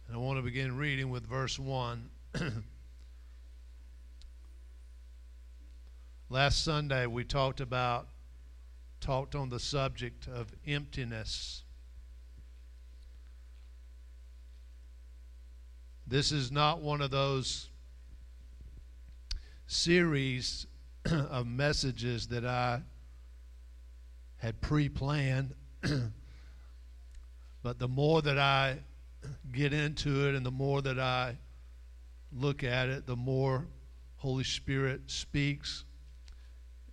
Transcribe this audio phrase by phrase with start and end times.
[0.08, 2.08] And I want to begin reading with verse 1.
[6.30, 8.08] Last Sunday we talked about
[9.02, 11.62] talked on the subject of emptiness.
[16.06, 17.68] This is not one of those
[19.66, 20.66] series
[21.04, 22.80] of messages that I
[24.38, 25.54] had pre planned.
[27.62, 28.78] but the more that I
[29.52, 31.36] get into it and the more that I
[32.32, 33.66] look at it, the more
[34.16, 35.84] Holy Spirit speaks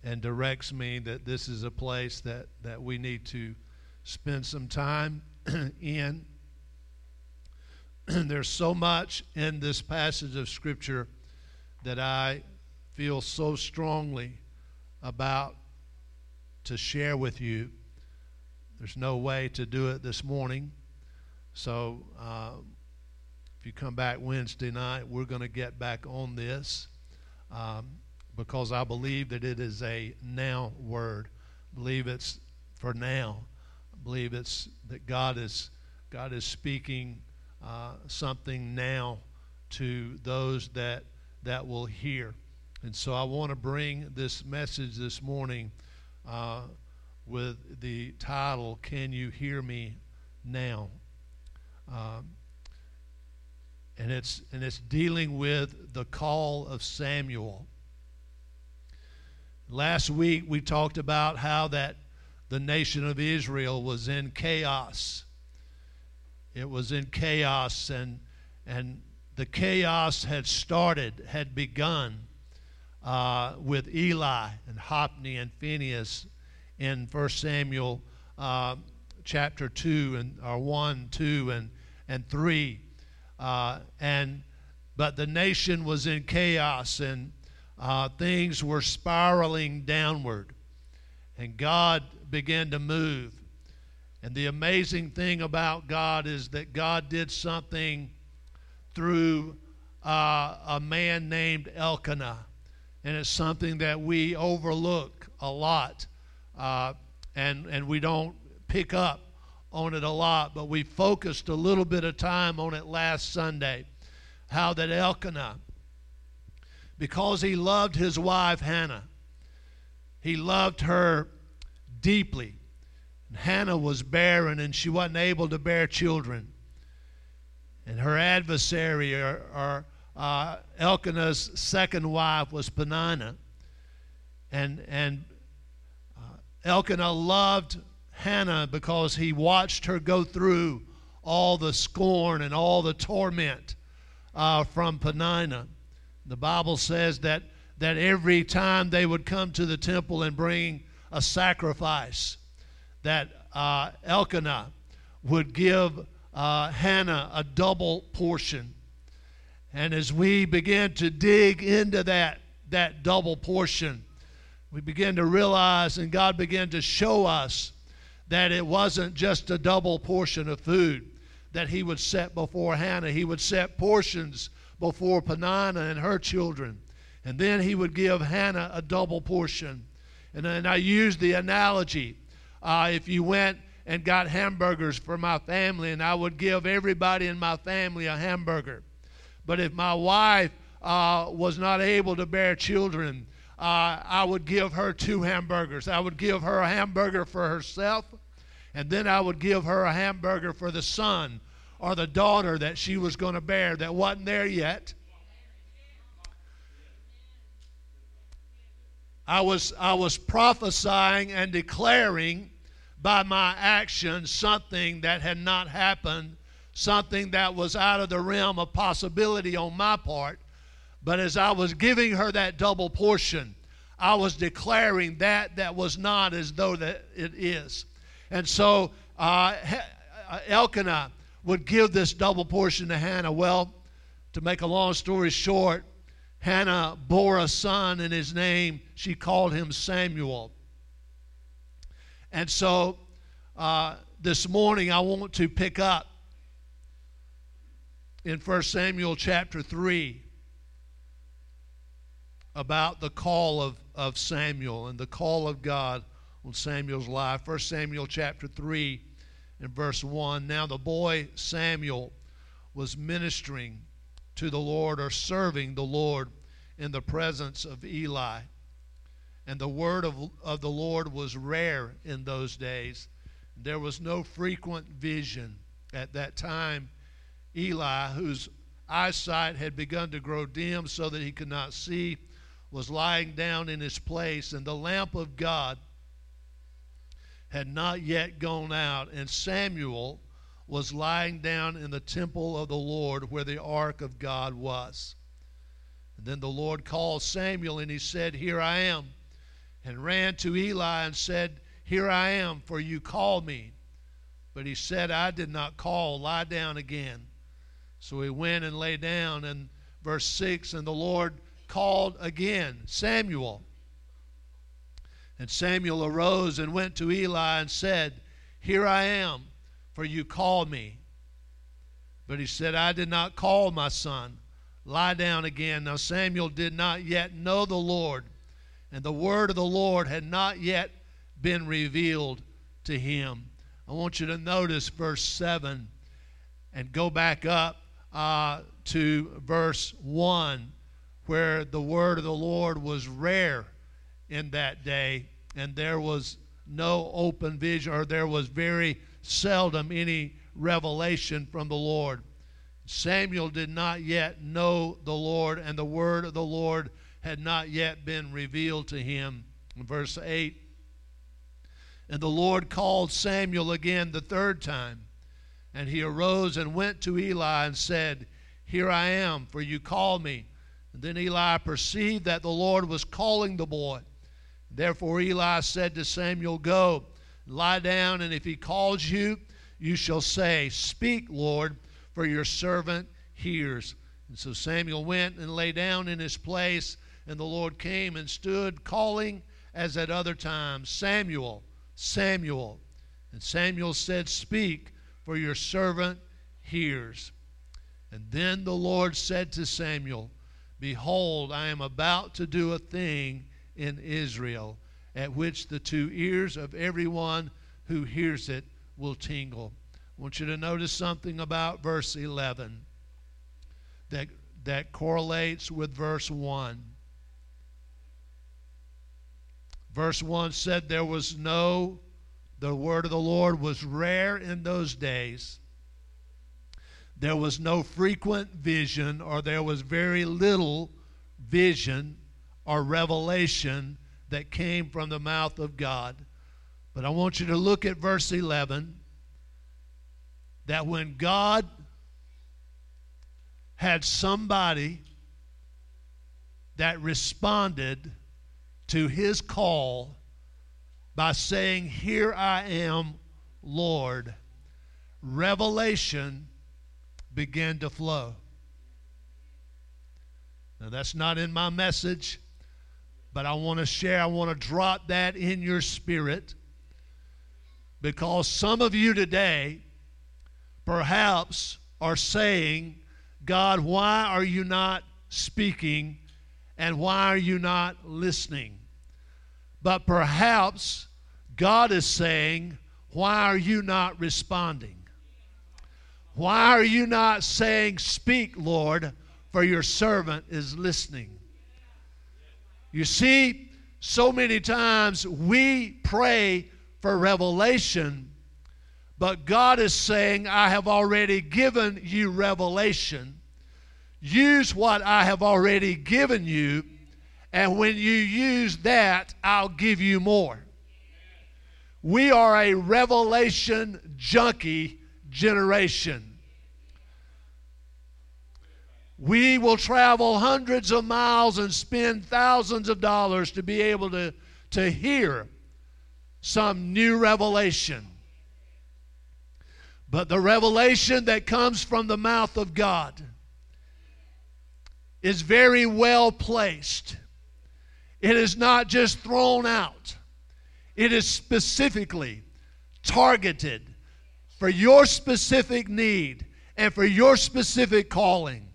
[0.02, 3.54] and directs me that this is a place that, that we need to
[4.04, 5.22] spend some time
[5.80, 6.24] in.
[8.06, 11.08] There's so much in this passage of Scripture
[11.82, 12.42] that I
[12.94, 14.38] feel so strongly
[15.02, 15.56] about
[16.64, 17.70] to share with you.
[18.78, 20.72] There's no way to do it this morning.
[21.56, 22.50] So uh,
[23.58, 26.88] if you come back Wednesday night, we're going to get back on this
[27.50, 27.96] um,
[28.36, 31.28] because I believe that it is a now word.
[31.72, 32.40] I believe it's
[32.78, 33.46] for now.
[33.94, 35.70] I believe it's that God is
[36.10, 37.22] God is speaking
[37.64, 39.20] uh, something now
[39.70, 41.04] to those that
[41.44, 42.34] that will hear.
[42.82, 45.72] And so I want to bring this message this morning
[46.28, 46.64] uh,
[47.24, 49.96] with the title, Can You Hear Me
[50.44, 50.90] Now?
[51.88, 52.30] Um,
[53.98, 57.66] and it's and it's dealing with the call of Samuel.
[59.68, 61.96] Last week we talked about how that
[62.48, 65.24] the nation of Israel was in chaos.
[66.54, 68.20] It was in chaos and
[68.66, 69.02] and
[69.36, 72.26] the chaos had started, had begun
[73.04, 76.26] uh, with Eli and Hophni and Phinehas
[76.78, 78.02] in 1 Samuel
[78.38, 78.76] uh,
[79.24, 81.70] chapter 2 and or 1, 2 and
[82.08, 82.80] and 3.
[83.38, 84.42] Uh, and
[84.96, 87.32] but the nation was in chaos and
[87.78, 90.54] uh, things were spiraling downward.
[91.36, 93.34] And God began to move.
[94.22, 98.10] And the amazing thing about God is that God did something
[98.94, 99.56] through
[100.02, 102.46] uh, a man named Elkanah.
[103.04, 106.06] And it's something that we overlook a lot
[106.58, 106.94] uh,
[107.34, 108.34] and, and we don't
[108.66, 109.20] pick up
[109.76, 113.32] on it a lot, but we focused a little bit of time on it last
[113.32, 113.84] Sunday.
[114.48, 115.58] How that Elkanah,
[116.98, 119.04] because he loved his wife Hannah,
[120.20, 121.28] he loved her
[122.00, 122.54] deeply.
[123.28, 126.52] And Hannah was barren and she wasn't able to bear children.
[127.86, 129.84] And her adversary, or, or
[130.16, 133.36] uh, Elkanah's second wife, was Peninnah.
[134.50, 135.24] And, and
[136.16, 137.76] uh, Elkanah loved
[138.16, 140.82] Hannah because he watched her go through
[141.22, 143.76] all the scorn and all the torment
[144.34, 145.66] uh, from Peninnah.
[146.24, 147.42] The Bible says that,
[147.78, 150.82] that every time they would come to the temple and bring
[151.12, 152.38] a sacrifice,
[153.02, 154.72] that uh, Elkanah
[155.22, 158.74] would give uh, Hannah a double portion.
[159.72, 162.40] And as we begin to dig into that,
[162.70, 164.04] that double portion,
[164.72, 167.72] we begin to realize and God began to show us
[168.28, 171.10] that it wasn't just a double portion of food
[171.52, 173.10] that he would set before Hannah.
[173.10, 176.80] He would set portions before Peninnah and her children.
[177.24, 179.86] And then he would give Hannah a double portion.
[180.34, 182.16] And then I used the analogy
[182.62, 187.28] uh, if you went and got hamburgers for my family, and I would give everybody
[187.28, 188.82] in my family a hamburger.
[189.46, 190.50] But if my wife
[190.82, 193.26] uh, was not able to bear children,
[193.58, 195.88] uh, I would give her two hamburgers.
[195.88, 198.04] I would give her a hamburger for herself,
[198.76, 201.40] and then I would give her a hamburger for the son
[201.78, 204.92] or the daughter that she was going to bear that wasn't there yet.
[209.26, 212.50] I was, I was prophesying and declaring
[213.00, 216.36] by my actions something that had not happened,
[216.74, 220.38] something that was out of the realm of possibility on my part.
[221.02, 223.54] But as I was giving her that double portion,
[223.98, 227.86] I was declaring that that was not as though that it is.
[228.30, 229.54] And so uh,
[230.28, 231.12] uh Elkanah
[231.44, 233.32] would give this double portion to Hannah.
[233.32, 233.72] Well,
[234.32, 235.84] to make a long story short,
[236.40, 240.52] Hannah bore a son, and his name, she called him Samuel.
[242.32, 242.98] And so
[243.56, 246.06] uh, this morning I want to pick up
[248.24, 250.20] in 1 Samuel chapter 3
[252.54, 256.04] about the call of, of Samuel and the call of God
[256.46, 257.40] on Samuel's life.
[257.44, 259.00] 1 Samuel chapter 3
[259.60, 260.46] and verse 1.
[260.46, 262.12] Now the boy Samuel
[262.72, 263.80] was ministering
[264.36, 266.30] to the Lord or serving the Lord
[266.78, 268.40] in the presence of Eli.
[269.48, 270.14] And the word of,
[270.44, 273.08] of the Lord was rare in those days.
[273.56, 275.58] There was no frequent vision.
[275.92, 276.90] At that time,
[277.56, 278.48] Eli, whose
[278.88, 282.18] eyesight had begun to grow dim so that he could not see,
[282.70, 285.78] was lying down in his place, and the lamp of God
[287.56, 290.20] had not yet gone out, and Samuel
[290.66, 295.14] was lying down in the temple of the Lord where the ark of God was.
[296.18, 299.06] And then the Lord called Samuel, and he said, Here I am,
[299.86, 303.72] and ran to Eli and said, Here I am, for you called me.
[304.52, 307.26] But he said, I did not call, lie down again.
[308.00, 309.70] So he went and lay down, and
[310.02, 313.62] verse 6 And the Lord called again, Samuel.
[315.38, 318.14] And Samuel arose and went to Eli and said,
[318.58, 319.44] Here I am,
[319.92, 320.98] for you called me.
[322.26, 324.38] But he said, I did not call my son.
[324.84, 325.84] Lie down again.
[325.84, 328.24] Now Samuel did not yet know the Lord,
[328.90, 330.90] and the word of the Lord had not yet
[331.40, 332.40] been revealed
[332.84, 333.50] to him.
[333.88, 335.88] I want you to notice verse 7
[336.72, 337.76] and go back up
[338.12, 340.72] uh, to verse 1,
[341.26, 343.66] where the word of the Lord was rare
[344.28, 346.36] in that day, and there was
[346.66, 352.22] no open vision, or there was very seldom any revelation from the Lord.
[352.86, 356.90] Samuel did not yet know the Lord, and the word of the Lord
[357.20, 359.44] had not yet been revealed to him.
[359.76, 360.56] Verse 8,
[362.08, 365.06] and the Lord called Samuel again the third time.
[365.74, 368.26] And he arose and went to Eli and said,
[368.64, 370.46] Here I am, for you called me.
[370.92, 374.00] And then Eli perceived that the Lord was calling the boy.
[374.76, 377.06] Therefore Eli said to Samuel, Go,
[377.46, 379.38] lie down, and if he calls you,
[379.78, 381.76] you shall say, Speak, Lord,
[382.12, 383.94] for your servant hears.
[384.28, 388.28] And so Samuel went and lay down in his place, and the Lord came and
[388.28, 389.42] stood, calling
[389.72, 391.62] as at other times, Samuel,
[391.94, 392.78] Samuel.
[393.32, 394.92] And Samuel said, Speak,
[395.24, 396.18] for your servant
[396.60, 397.32] hears.
[398.12, 400.30] And then the Lord said to Samuel,
[400.78, 403.46] Behold, I am about to do a thing
[403.76, 404.78] in Israel,
[405.14, 407.50] at which the two ears of everyone
[407.84, 408.64] who hears it
[408.96, 409.72] will tingle.
[409.94, 412.84] I want you to notice something about verse 11
[414.10, 414.28] that,
[414.64, 416.82] that correlates with verse 1.
[419.94, 422.00] Verse 1 said there was no,
[422.58, 425.58] the word of the Lord was rare in those days.
[427.18, 430.90] There was no frequent vision, or there was very little
[431.38, 432.18] vision
[432.66, 433.96] or revelation
[434.28, 436.16] that came from the mouth of God.
[436.92, 438.98] But I want you to look at verse 11
[440.66, 441.66] that when God
[443.76, 445.00] had somebody
[446.76, 448.10] that responded
[448.88, 450.16] to his call
[451.14, 453.14] by saying, Here I am,
[453.62, 454.34] Lord,
[455.22, 456.48] revelation
[457.34, 458.34] began to flow.
[460.80, 462.40] Now, that's not in my message.
[463.36, 466.54] But I want to share, I want to drop that in your spirit
[468.00, 469.82] because some of you today
[470.86, 472.94] perhaps are saying,
[473.44, 476.16] God, why are you not speaking
[476.78, 478.78] and why are you not listening?
[479.82, 481.06] But perhaps
[481.56, 482.78] God is saying,
[483.10, 484.96] why are you not responding?
[486.32, 489.12] Why are you not saying, Speak, Lord,
[489.52, 491.35] for your servant is listening?
[492.96, 493.68] You see,
[494.00, 496.70] so many times we pray
[497.02, 498.32] for revelation,
[499.18, 503.38] But God is saying, I have already given you revelation.
[504.20, 506.84] Use what I have already given you,
[507.52, 510.58] and when you use that, I'll give you more.
[512.02, 516.35] We are a revelation junkie generation.
[519.18, 524.34] We will travel hundreds of miles and spend thousands of dollars to be able to,
[524.72, 525.48] to hear
[526.42, 528.06] some new revelation.
[530.08, 533.20] But the revelation that comes from the mouth of God
[535.22, 537.16] is very well placed.
[538.20, 540.16] It is not just thrown out,
[540.94, 542.44] it is specifically
[543.02, 543.82] targeted
[544.58, 546.46] for your specific need
[546.76, 548.65] and for your specific calling.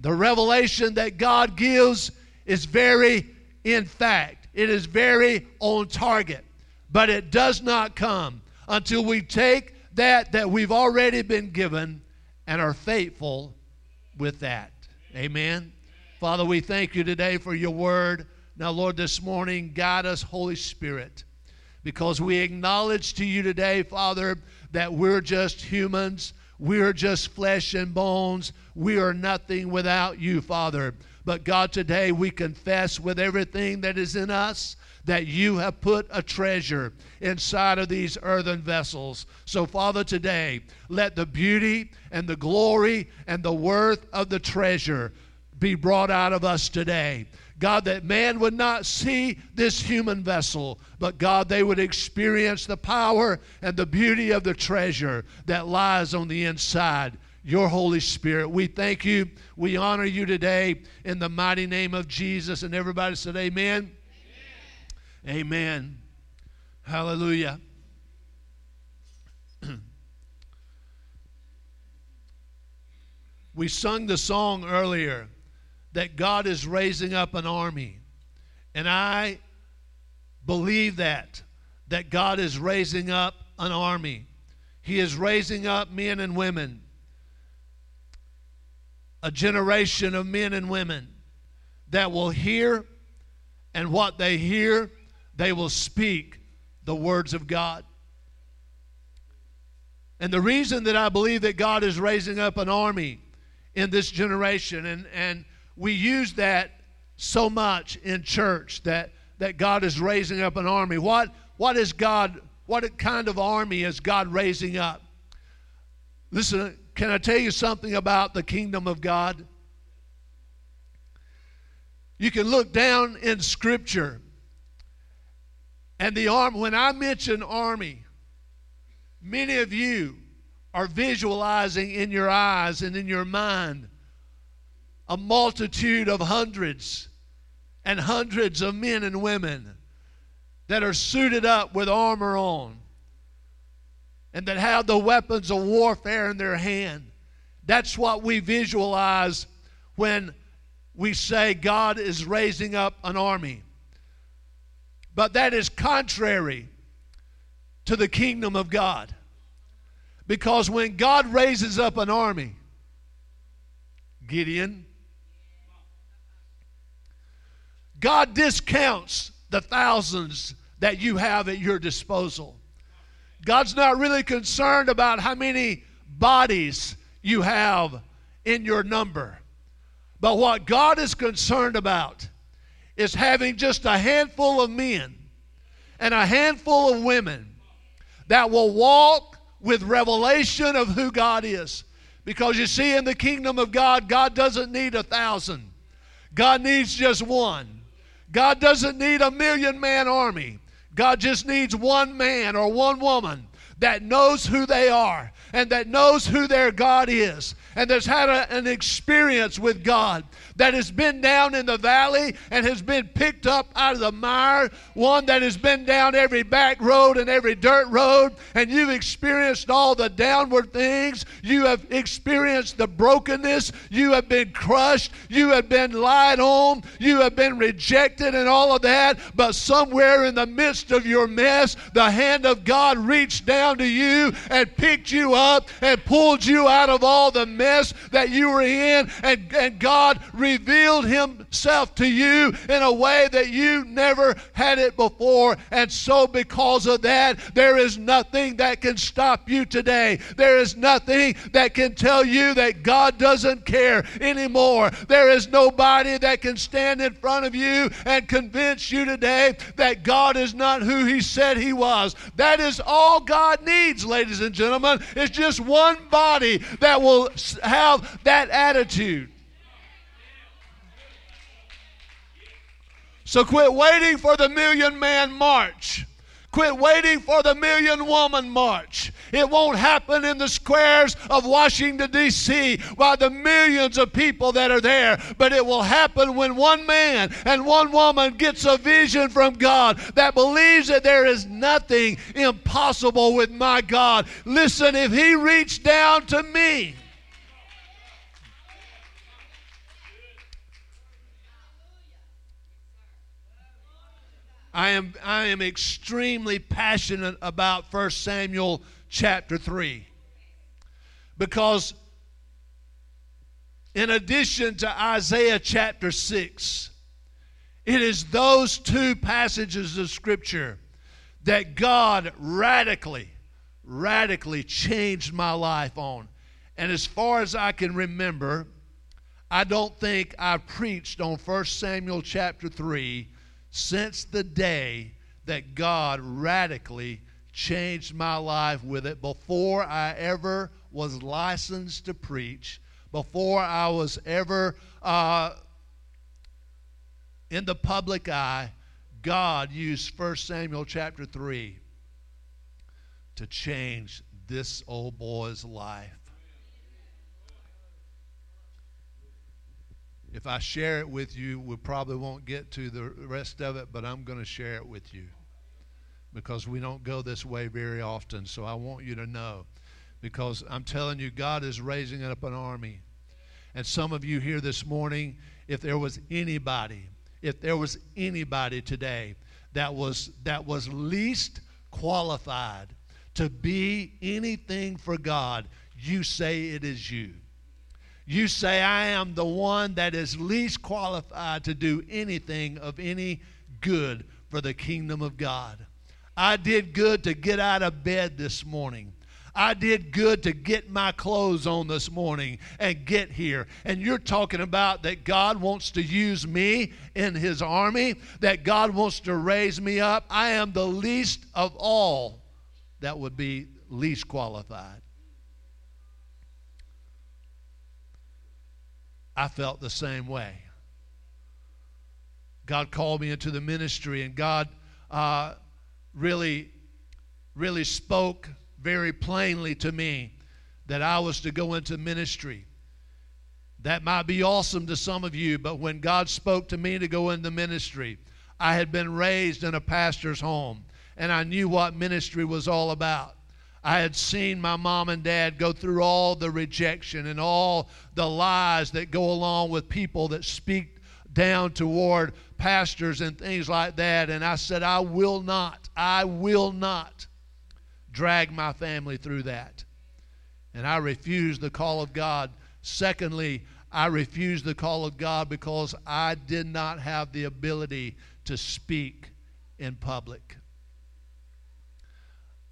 [0.00, 2.10] The revelation that God gives
[2.44, 3.26] is very,
[3.64, 6.44] in fact, it is very on target,
[6.90, 12.02] but it does not come until we take that that we've already been given
[12.46, 13.54] and are faithful
[14.18, 14.72] with that.
[15.14, 15.72] Amen.
[16.20, 18.26] Father, we thank you today for your word.
[18.56, 21.24] Now, Lord, this morning, guide us, Holy Spirit,
[21.82, 24.38] because we acknowledge to you today, Father,
[24.72, 26.32] that we're just humans.
[26.58, 28.52] We're just flesh and bones.
[28.74, 30.94] We are nothing without you, Father.
[31.24, 36.06] But God, today we confess with everything that is in us that you have put
[36.10, 39.26] a treasure inside of these earthen vessels.
[39.44, 45.12] So, Father, today, let the beauty and the glory and the worth of the treasure
[45.58, 47.26] be brought out of us today.
[47.58, 52.76] God, that man would not see this human vessel, but God, they would experience the
[52.76, 57.16] power and the beauty of the treasure that lies on the inside.
[57.42, 58.48] Your Holy Spirit.
[58.48, 59.30] We thank you.
[59.56, 62.64] We honor you today in the mighty name of Jesus.
[62.64, 63.96] And everybody said, Amen.
[65.24, 65.36] Amen.
[65.36, 65.98] Amen.
[66.82, 67.60] Hallelujah.
[73.54, 75.28] we sung the song earlier
[75.96, 78.00] that God is raising up an army.
[78.74, 79.38] And I
[80.44, 81.40] believe that,
[81.88, 84.26] that God is raising up an army.
[84.82, 86.82] He is raising up men and women,
[89.22, 91.08] a generation of men and women
[91.88, 92.84] that will hear,
[93.72, 94.90] and what they hear,
[95.34, 96.38] they will speak
[96.84, 97.86] the words of God.
[100.20, 103.18] And the reason that I believe that God is raising up an army
[103.74, 106.70] in this generation, and, and we use that
[107.16, 110.98] so much in church that, that God is raising up an army.
[110.98, 115.02] What, what is God, what kind of army is God raising up?
[116.30, 119.46] Listen, can I tell you something about the kingdom of God?
[122.18, 124.22] You can look down in Scripture,
[125.98, 128.04] and the army, when I mention army,
[129.20, 130.16] many of you
[130.72, 133.88] are visualizing in your eyes and in your mind
[135.08, 137.08] a multitude of hundreds
[137.84, 139.76] and hundreds of men and women
[140.68, 142.76] that are suited up with armor on
[144.34, 147.10] and that have the weapons of warfare in their hand.
[147.64, 149.46] That's what we visualize
[149.94, 150.34] when
[150.94, 153.62] we say God is raising up an army.
[155.14, 156.68] But that is contrary
[157.84, 159.14] to the kingdom of God.
[160.26, 162.54] Because when God raises up an army,
[164.26, 164.85] Gideon,
[168.00, 172.56] God discounts the thousands that you have at your disposal.
[173.44, 175.84] God's not really concerned about how many
[176.18, 178.02] bodies you have
[178.44, 179.38] in your number.
[180.20, 182.28] But what God is concerned about
[182.96, 185.14] is having just a handful of men
[186.00, 187.54] and a handful of women
[188.28, 191.84] that will walk with revelation of who God is.
[192.24, 195.70] Because you see, in the kingdom of God, God doesn't need a thousand,
[196.34, 197.75] God needs just one.
[198.36, 200.58] God doesn't need a million man army.
[200.94, 203.46] God just needs one man or one woman
[203.78, 208.28] that knows who they are and that knows who their God is and that's had
[208.30, 210.24] a, an experience with God
[210.56, 214.10] that has been down in the valley and has been picked up out of the
[214.10, 218.88] mire, one that has been down every back road and every dirt road, and you've
[218.88, 221.26] experienced all the downward things.
[221.42, 223.72] You have experienced the brokenness.
[223.90, 225.12] You have been crushed.
[225.28, 226.82] You have been lied on.
[226.98, 229.18] You have been rejected and all of that.
[229.34, 233.78] But somewhere in the midst of your mess, the hand of God reached down down
[233.78, 238.30] to you and picked you up and pulled you out of all the mess that
[238.30, 239.10] you were in.
[239.22, 244.96] And, and God revealed Himself to you in a way that you never had it
[244.96, 245.56] before.
[245.70, 250.20] And so, because of that, there is nothing that can stop you today.
[250.36, 254.90] There is nothing that can tell you that God doesn't care anymore.
[255.08, 260.04] There is nobody that can stand in front of you and convince you today that
[260.04, 262.14] God is not who He said He was.
[262.36, 267.30] That is all God needs, ladies and gentlemen, is just one body that will
[267.62, 269.30] have that attitude.
[273.24, 276.06] So quit waiting for the million man march.
[276.56, 279.12] Quit waiting for the million woman march.
[279.30, 282.80] It won't happen in the squares of Washington, D.C.
[282.96, 287.30] by the millions of people that are there, but it will happen when one man
[287.44, 293.34] and one woman gets a vision from God that believes that there is nothing impossible
[293.34, 294.26] with my God.
[294.46, 296.94] Listen, if He reached down to me,
[304.76, 310.06] I am, I am extremely passionate about 1 Samuel chapter 3
[311.38, 311.94] because
[313.94, 316.90] in addition to Isaiah chapter 6,
[317.86, 320.78] it is those two passages of Scripture
[321.44, 323.30] that God radically,
[323.82, 326.28] radically changed my life on.
[326.76, 328.66] And as far as I can remember,
[329.50, 333.28] I don't think I preached on 1 Samuel chapter 3
[333.76, 335.12] since the day
[335.44, 337.20] that God radically
[337.52, 342.80] changed my life with it before I ever was licensed to preach,
[343.12, 345.56] before I was ever uh,
[347.50, 348.72] in the public eye.
[349.20, 351.78] God used 1 Samuel chapter 3
[353.34, 356.25] to change this old boy's life.
[360.36, 363.88] If I share it with you, we probably won't get to the rest of it,
[363.90, 365.24] but I'm going to share it with you
[366.34, 368.44] because we don't go this way very often.
[368.44, 369.64] So I want you to know
[370.20, 373.00] because I'm telling you, God is raising up an army.
[373.74, 375.38] And some of you here this morning,
[375.68, 377.08] if there was anybody,
[377.40, 379.36] if there was anybody today
[379.72, 382.88] that was that was least qualified
[383.36, 385.66] to be anything for God,
[385.98, 387.32] you say it is you
[388.26, 393.40] you say, I am the one that is least qualified to do anything of any
[393.80, 395.86] good for the kingdom of God.
[396.36, 399.12] I did good to get out of bed this morning.
[399.54, 403.66] I did good to get my clothes on this morning and get here.
[403.86, 408.90] And you're talking about that God wants to use me in His army, that God
[408.90, 410.26] wants to raise me up.
[410.28, 412.42] I am the least of all
[413.00, 415.00] that would be least qualified.
[419.36, 420.54] I felt the same way.
[422.64, 424.68] God called me into the ministry, and God
[425.10, 425.54] uh,
[426.14, 426.70] really,
[427.54, 428.48] really spoke
[428.80, 430.32] very plainly to me
[430.86, 432.64] that I was to go into ministry.
[433.82, 437.06] That might be awesome to some of you, but when God spoke to me to
[437.06, 438.18] go into ministry,
[438.58, 440.84] I had been raised in a pastor's home,
[441.16, 443.35] and I knew what ministry was all about.
[443.86, 448.28] I had seen my mom and dad go through all the rejection and all the
[448.28, 450.96] lies that go along with people that speak
[451.32, 454.28] down toward pastors and things like that.
[454.28, 457.28] And I said, I will not, I will not
[458.10, 459.84] drag my family through that.
[460.74, 462.50] And I refused the call of God.
[462.82, 468.56] Secondly, I refused the call of God because I did not have the ability to
[468.56, 469.30] speak
[469.78, 470.55] in public.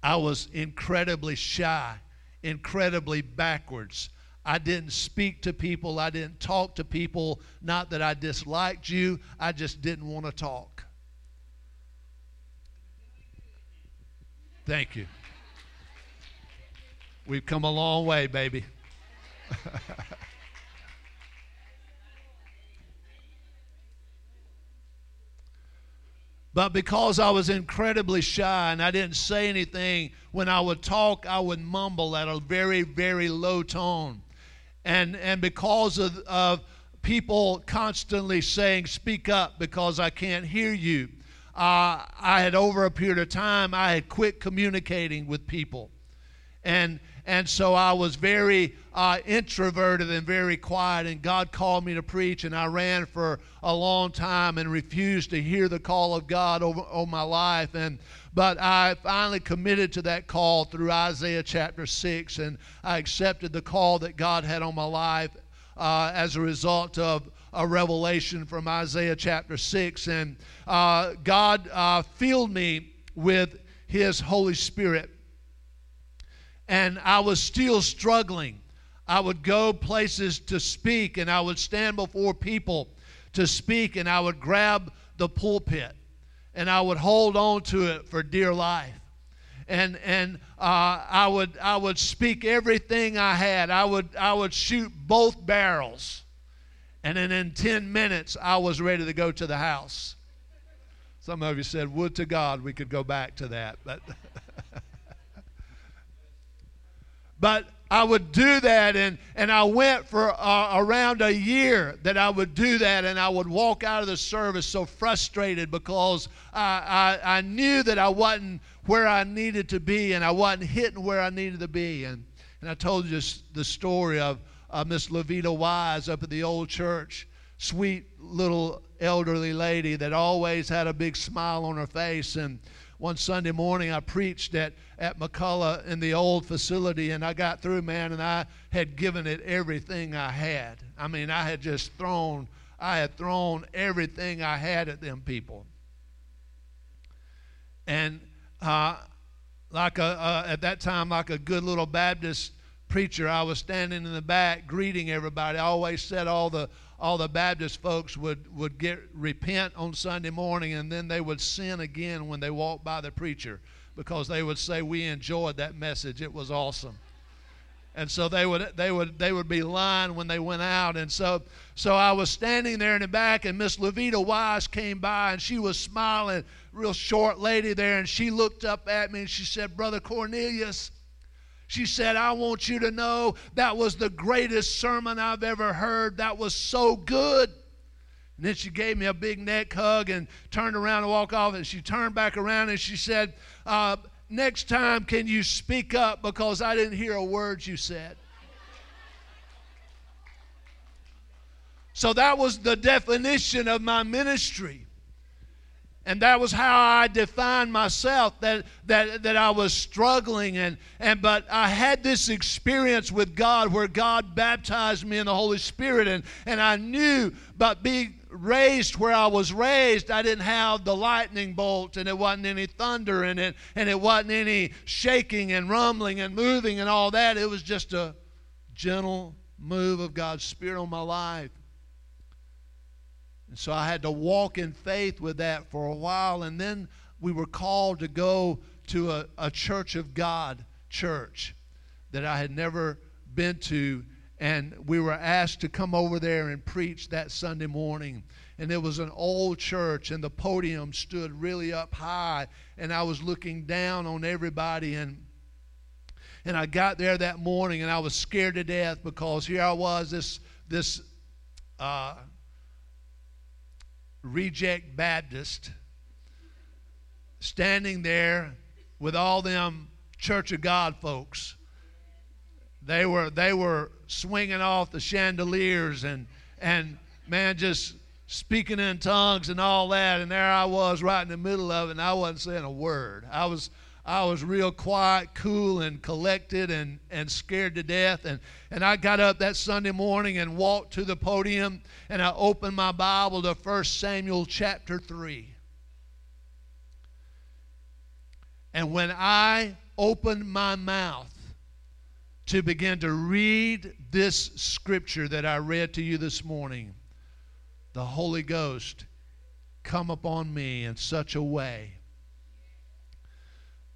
[0.05, 1.95] I was incredibly shy,
[2.43, 4.11] incredibly backwards.
[4.45, 5.97] I didn't speak to people.
[5.97, 7.39] I didn't talk to people.
[7.59, 10.83] Not that I disliked you, I just didn't want to talk.
[14.67, 15.07] Thank you.
[17.25, 18.63] We've come a long way, baby.
[26.55, 31.25] But because I was incredibly shy and I didn't say anything, when I would talk,
[31.27, 34.21] I would mumble at a very, very low tone.
[34.85, 36.61] And, and because of, of
[37.01, 41.09] people constantly saying, Speak up because I can't hear you,
[41.57, 45.91] uh, I had, over a period of time, I had quit communicating with people.
[46.63, 51.95] And, and so I was very uh, introverted and very quiet, and God called me
[51.95, 56.15] to preach, and I ran for a long time and refused to hear the call
[56.15, 57.73] of God over, over my life.
[57.73, 57.99] And
[58.35, 63.61] but I finally committed to that call through Isaiah chapter 6, and I accepted the
[63.61, 65.31] call that God had on my life
[65.77, 70.07] uh, as a result of a revelation from Isaiah chapter 6.
[70.07, 70.35] And
[70.67, 75.09] uh, God uh, filled me with His Holy Spirit.
[76.67, 78.61] And I was still struggling.
[79.07, 82.87] I would go places to speak, and I would stand before people
[83.33, 85.95] to speak, and I would grab the pulpit
[86.55, 88.93] and I would hold on to it for dear life.
[89.67, 93.69] And, and uh, I, would, I would speak everything I had.
[93.69, 96.23] I would, I would shoot both barrels.
[97.03, 100.15] And then in 10 minutes, I was ready to go to the house.
[101.19, 103.79] Some of you said, Would to God we could go back to that.
[103.83, 104.01] But,
[107.39, 112.17] but I would do that, and, and I went for uh, around a year that
[112.17, 116.27] I would do that, and I would walk out of the service so frustrated because
[116.51, 120.63] I, I, I knew that I wasn't where I needed to be, and I wasn't
[120.63, 122.05] hitting where I needed to be.
[122.05, 122.25] And,
[122.61, 123.21] and I told you
[123.53, 124.39] the story of
[124.71, 127.27] uh, Miss Levita Wise up at the old church,
[127.59, 132.59] sweet little elderly lady that always had a big smile on her face, and
[132.97, 137.61] one Sunday morning I preached at, at McCullough in the old facility, and I got
[137.61, 140.77] through, man, and I had given it everything I had.
[140.97, 142.47] I mean, I had just thrown,
[142.79, 145.65] I had thrown everything I had at them people.
[147.87, 148.21] And
[148.61, 148.95] uh,
[149.71, 152.53] like a, uh, at that time, like a good little Baptist
[152.87, 155.57] preacher, I was standing in the back greeting everybody.
[155.57, 160.29] I always said all the all the Baptist folks would, would get repent on Sunday
[160.29, 163.59] morning and then they would sin again when they walked by the preacher
[163.95, 166.21] because they would say we enjoyed that message.
[166.21, 166.97] It was awesome.
[167.97, 170.97] And so they would they would they would be lying when they went out.
[170.97, 171.41] And so
[171.75, 175.41] so I was standing there in the back and Miss Levita Wise came by and
[175.41, 179.45] she was smiling, real short lady there, and she looked up at me and she
[179.45, 180.91] said, Brother Cornelius,
[181.67, 186.17] she said, I want you to know that was the greatest sermon I've ever heard.
[186.17, 187.49] That was so good.
[188.37, 191.53] And then she gave me a big neck hug and turned around and walked off.
[191.53, 193.33] And she turned back around and she said,
[193.65, 193.97] uh,
[194.29, 198.17] Next time, can you speak up because I didn't hear a word you said?
[201.93, 204.84] So that was the definition of my ministry.
[206.05, 210.57] And that was how I defined myself that, that, that I was struggling.
[210.57, 215.33] And, and, but I had this experience with God where God baptized me in the
[215.33, 216.07] Holy Spirit.
[216.07, 220.95] And, and I knew, but being raised where I was raised, I didn't have the
[220.95, 225.69] lightning bolt and it wasn't any thunder in it and it wasn't any shaking and
[225.69, 227.37] rumbling and moving and all that.
[227.37, 228.13] It was just a
[228.75, 231.49] gentle move of God's Spirit on my life.
[233.55, 236.43] And so I had to walk in faith with that for a while.
[236.43, 236.89] And then
[237.21, 241.55] we were called to go to a, a church of God church
[242.11, 242.99] that I had never
[243.33, 244.03] been to.
[244.41, 248.23] And we were asked to come over there and preach that Sunday morning.
[248.57, 252.47] And it was an old church, and the podium stood really up high.
[252.77, 254.95] And I was looking down on everybody.
[254.95, 255.23] And
[256.43, 259.71] and I got there that morning, and I was scared to death because here I
[259.71, 261.01] was, this this
[261.79, 262.15] uh,
[264.25, 265.71] reject Baptist
[267.39, 268.53] standing there
[268.99, 271.55] with all them Church of God folks.
[272.81, 276.27] They were they were swinging off the chandeliers and
[276.59, 277.95] and man just
[278.27, 281.89] speaking in tongues and all that and there I was right in the middle of
[281.89, 283.27] it and I wasn't saying a word.
[283.31, 283.69] I was
[284.07, 288.25] I was real quiet, cool, and collected and, and scared to death.
[288.25, 288.39] And,
[288.69, 292.75] and I got up that Sunday morning and walked to the podium and I opened
[292.75, 295.49] my Bible to 1 Samuel chapter 3.
[298.75, 301.33] And when I opened my mouth
[302.47, 306.93] to begin to read this scripture that I read to you this morning,
[307.93, 309.05] the Holy Ghost
[309.81, 311.94] come upon me in such a way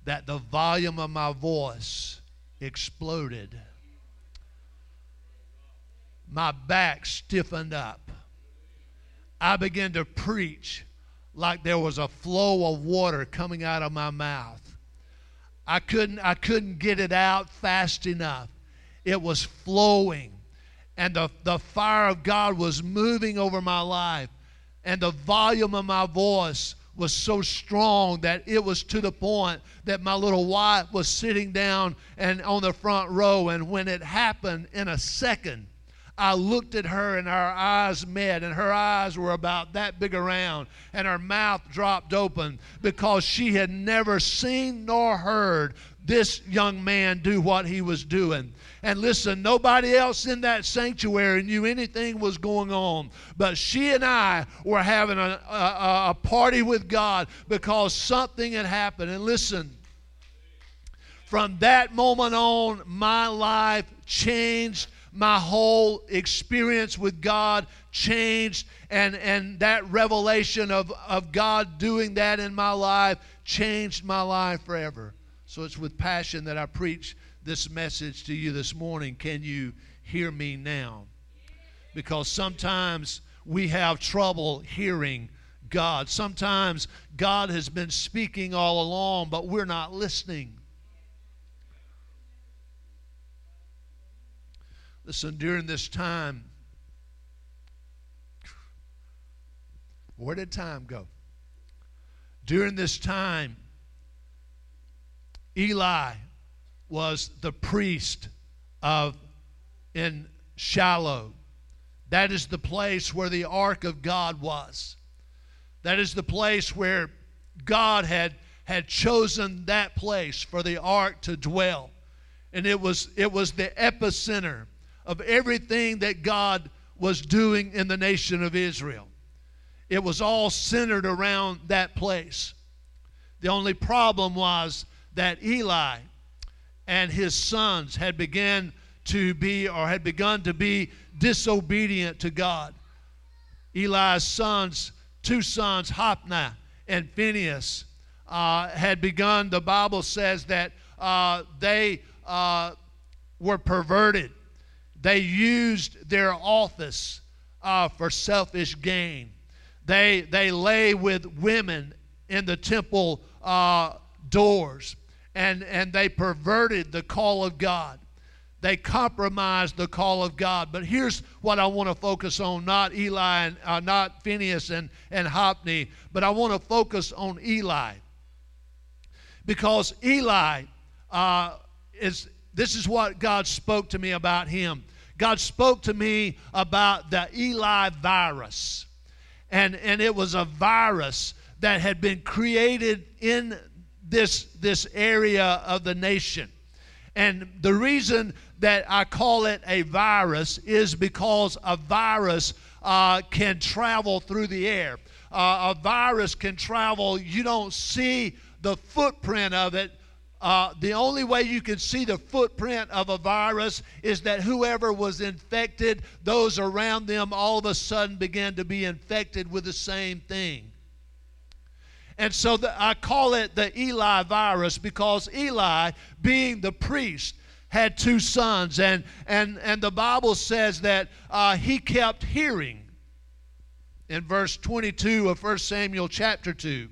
[0.09, 2.19] that the volume of my voice
[2.59, 3.55] exploded.
[6.27, 8.09] My back stiffened up.
[9.39, 10.83] I began to preach
[11.35, 14.75] like there was a flow of water coming out of my mouth.
[15.67, 18.49] I couldn't, I couldn't get it out fast enough.
[19.05, 20.31] It was flowing.
[20.97, 24.29] And the, the fire of God was moving over my life.
[24.83, 29.61] And the volume of my voice was so strong that it was to the point
[29.85, 33.49] that my little wife was sitting down and on the front row.
[33.49, 35.67] And when it happened in a second
[36.19, 40.13] I looked at her and our eyes met, and her eyes were about that big
[40.13, 46.83] around, and her mouth dropped open because she had never seen nor heard this young
[46.83, 48.53] man do what he was doing.
[48.81, 53.11] And listen, nobody else in that sanctuary knew anything was going on.
[53.37, 58.65] But she and I were having a, a, a party with God because something had
[58.65, 59.11] happened.
[59.11, 59.77] And listen,
[61.25, 69.59] from that moment on, my life changed my whole experience with God changed, and, and
[69.59, 75.13] that revelation of, of God doing that in my life changed my life forever.
[75.49, 79.15] So it's with passion that I preach this message to you this morning.
[79.15, 81.07] Can you hear me now?
[81.95, 85.27] Because sometimes we have trouble hearing
[85.71, 86.07] God.
[86.07, 90.53] Sometimes God has been speaking all along, but we're not listening.
[95.03, 96.43] Listen, during this time,
[100.15, 101.07] where did time go?
[102.45, 103.57] During this time,
[105.59, 106.13] Eli
[106.87, 108.29] was the priest
[108.81, 109.17] of
[109.93, 111.33] in Shiloh.
[112.09, 114.95] That is the place where the ark of God was.
[115.83, 117.11] That is the place where
[117.65, 121.89] God had had chosen that place for the ark to dwell.
[122.53, 124.65] And it was it was the epicenter
[125.05, 129.07] of everything that God was doing in the nation of Israel.
[129.89, 132.53] It was all centered around that place.
[133.41, 135.97] The only problem was that Eli
[136.87, 138.73] and his sons had begun
[139.05, 142.73] to be or had begun to be disobedient to God.
[143.75, 144.91] Eli's sons,
[145.21, 146.47] two sons, Hophni
[146.87, 147.85] and Phinehas,
[148.27, 152.71] uh, had begun, the Bible says that uh, they uh,
[153.39, 154.31] were perverted
[155.01, 157.21] they used their office
[157.61, 159.31] uh, for selfish gain.
[159.85, 161.93] They, they lay with women
[162.27, 163.93] in the temple uh,
[164.29, 164.95] doors
[165.35, 167.99] and, and they perverted the call of God.
[168.61, 170.69] They compromised the call of God.
[170.71, 174.89] But here's what I want to focus on not Eli and uh, not Phinehas and,
[175.11, 177.93] and Hophni, but I want to focus on Eli.
[179.45, 180.63] Because Eli
[181.09, 181.55] uh,
[181.93, 184.83] is, this is what God spoke to me about him.
[185.17, 188.85] God spoke to me about the Eli virus.
[189.51, 193.57] And, and it was a virus that had been created in
[194.09, 196.51] this, this area of the nation.
[197.15, 203.59] And the reason that I call it a virus is because a virus uh, can
[203.59, 204.97] travel through the air.
[205.31, 209.91] Uh, a virus can travel, you don't see the footprint of it,
[210.41, 214.93] uh, the only way you can see the footprint of a virus is that whoever
[214.93, 219.73] was infected, those around them all of a sudden began to be infected with the
[219.73, 220.71] same thing.
[222.19, 227.35] And so the, I call it the Eli virus because Eli, being the priest,
[227.69, 228.77] had two sons.
[228.79, 232.81] And, and, and the Bible says that uh, he kept hearing
[234.09, 236.89] in verse 22 of 1 Samuel chapter 2.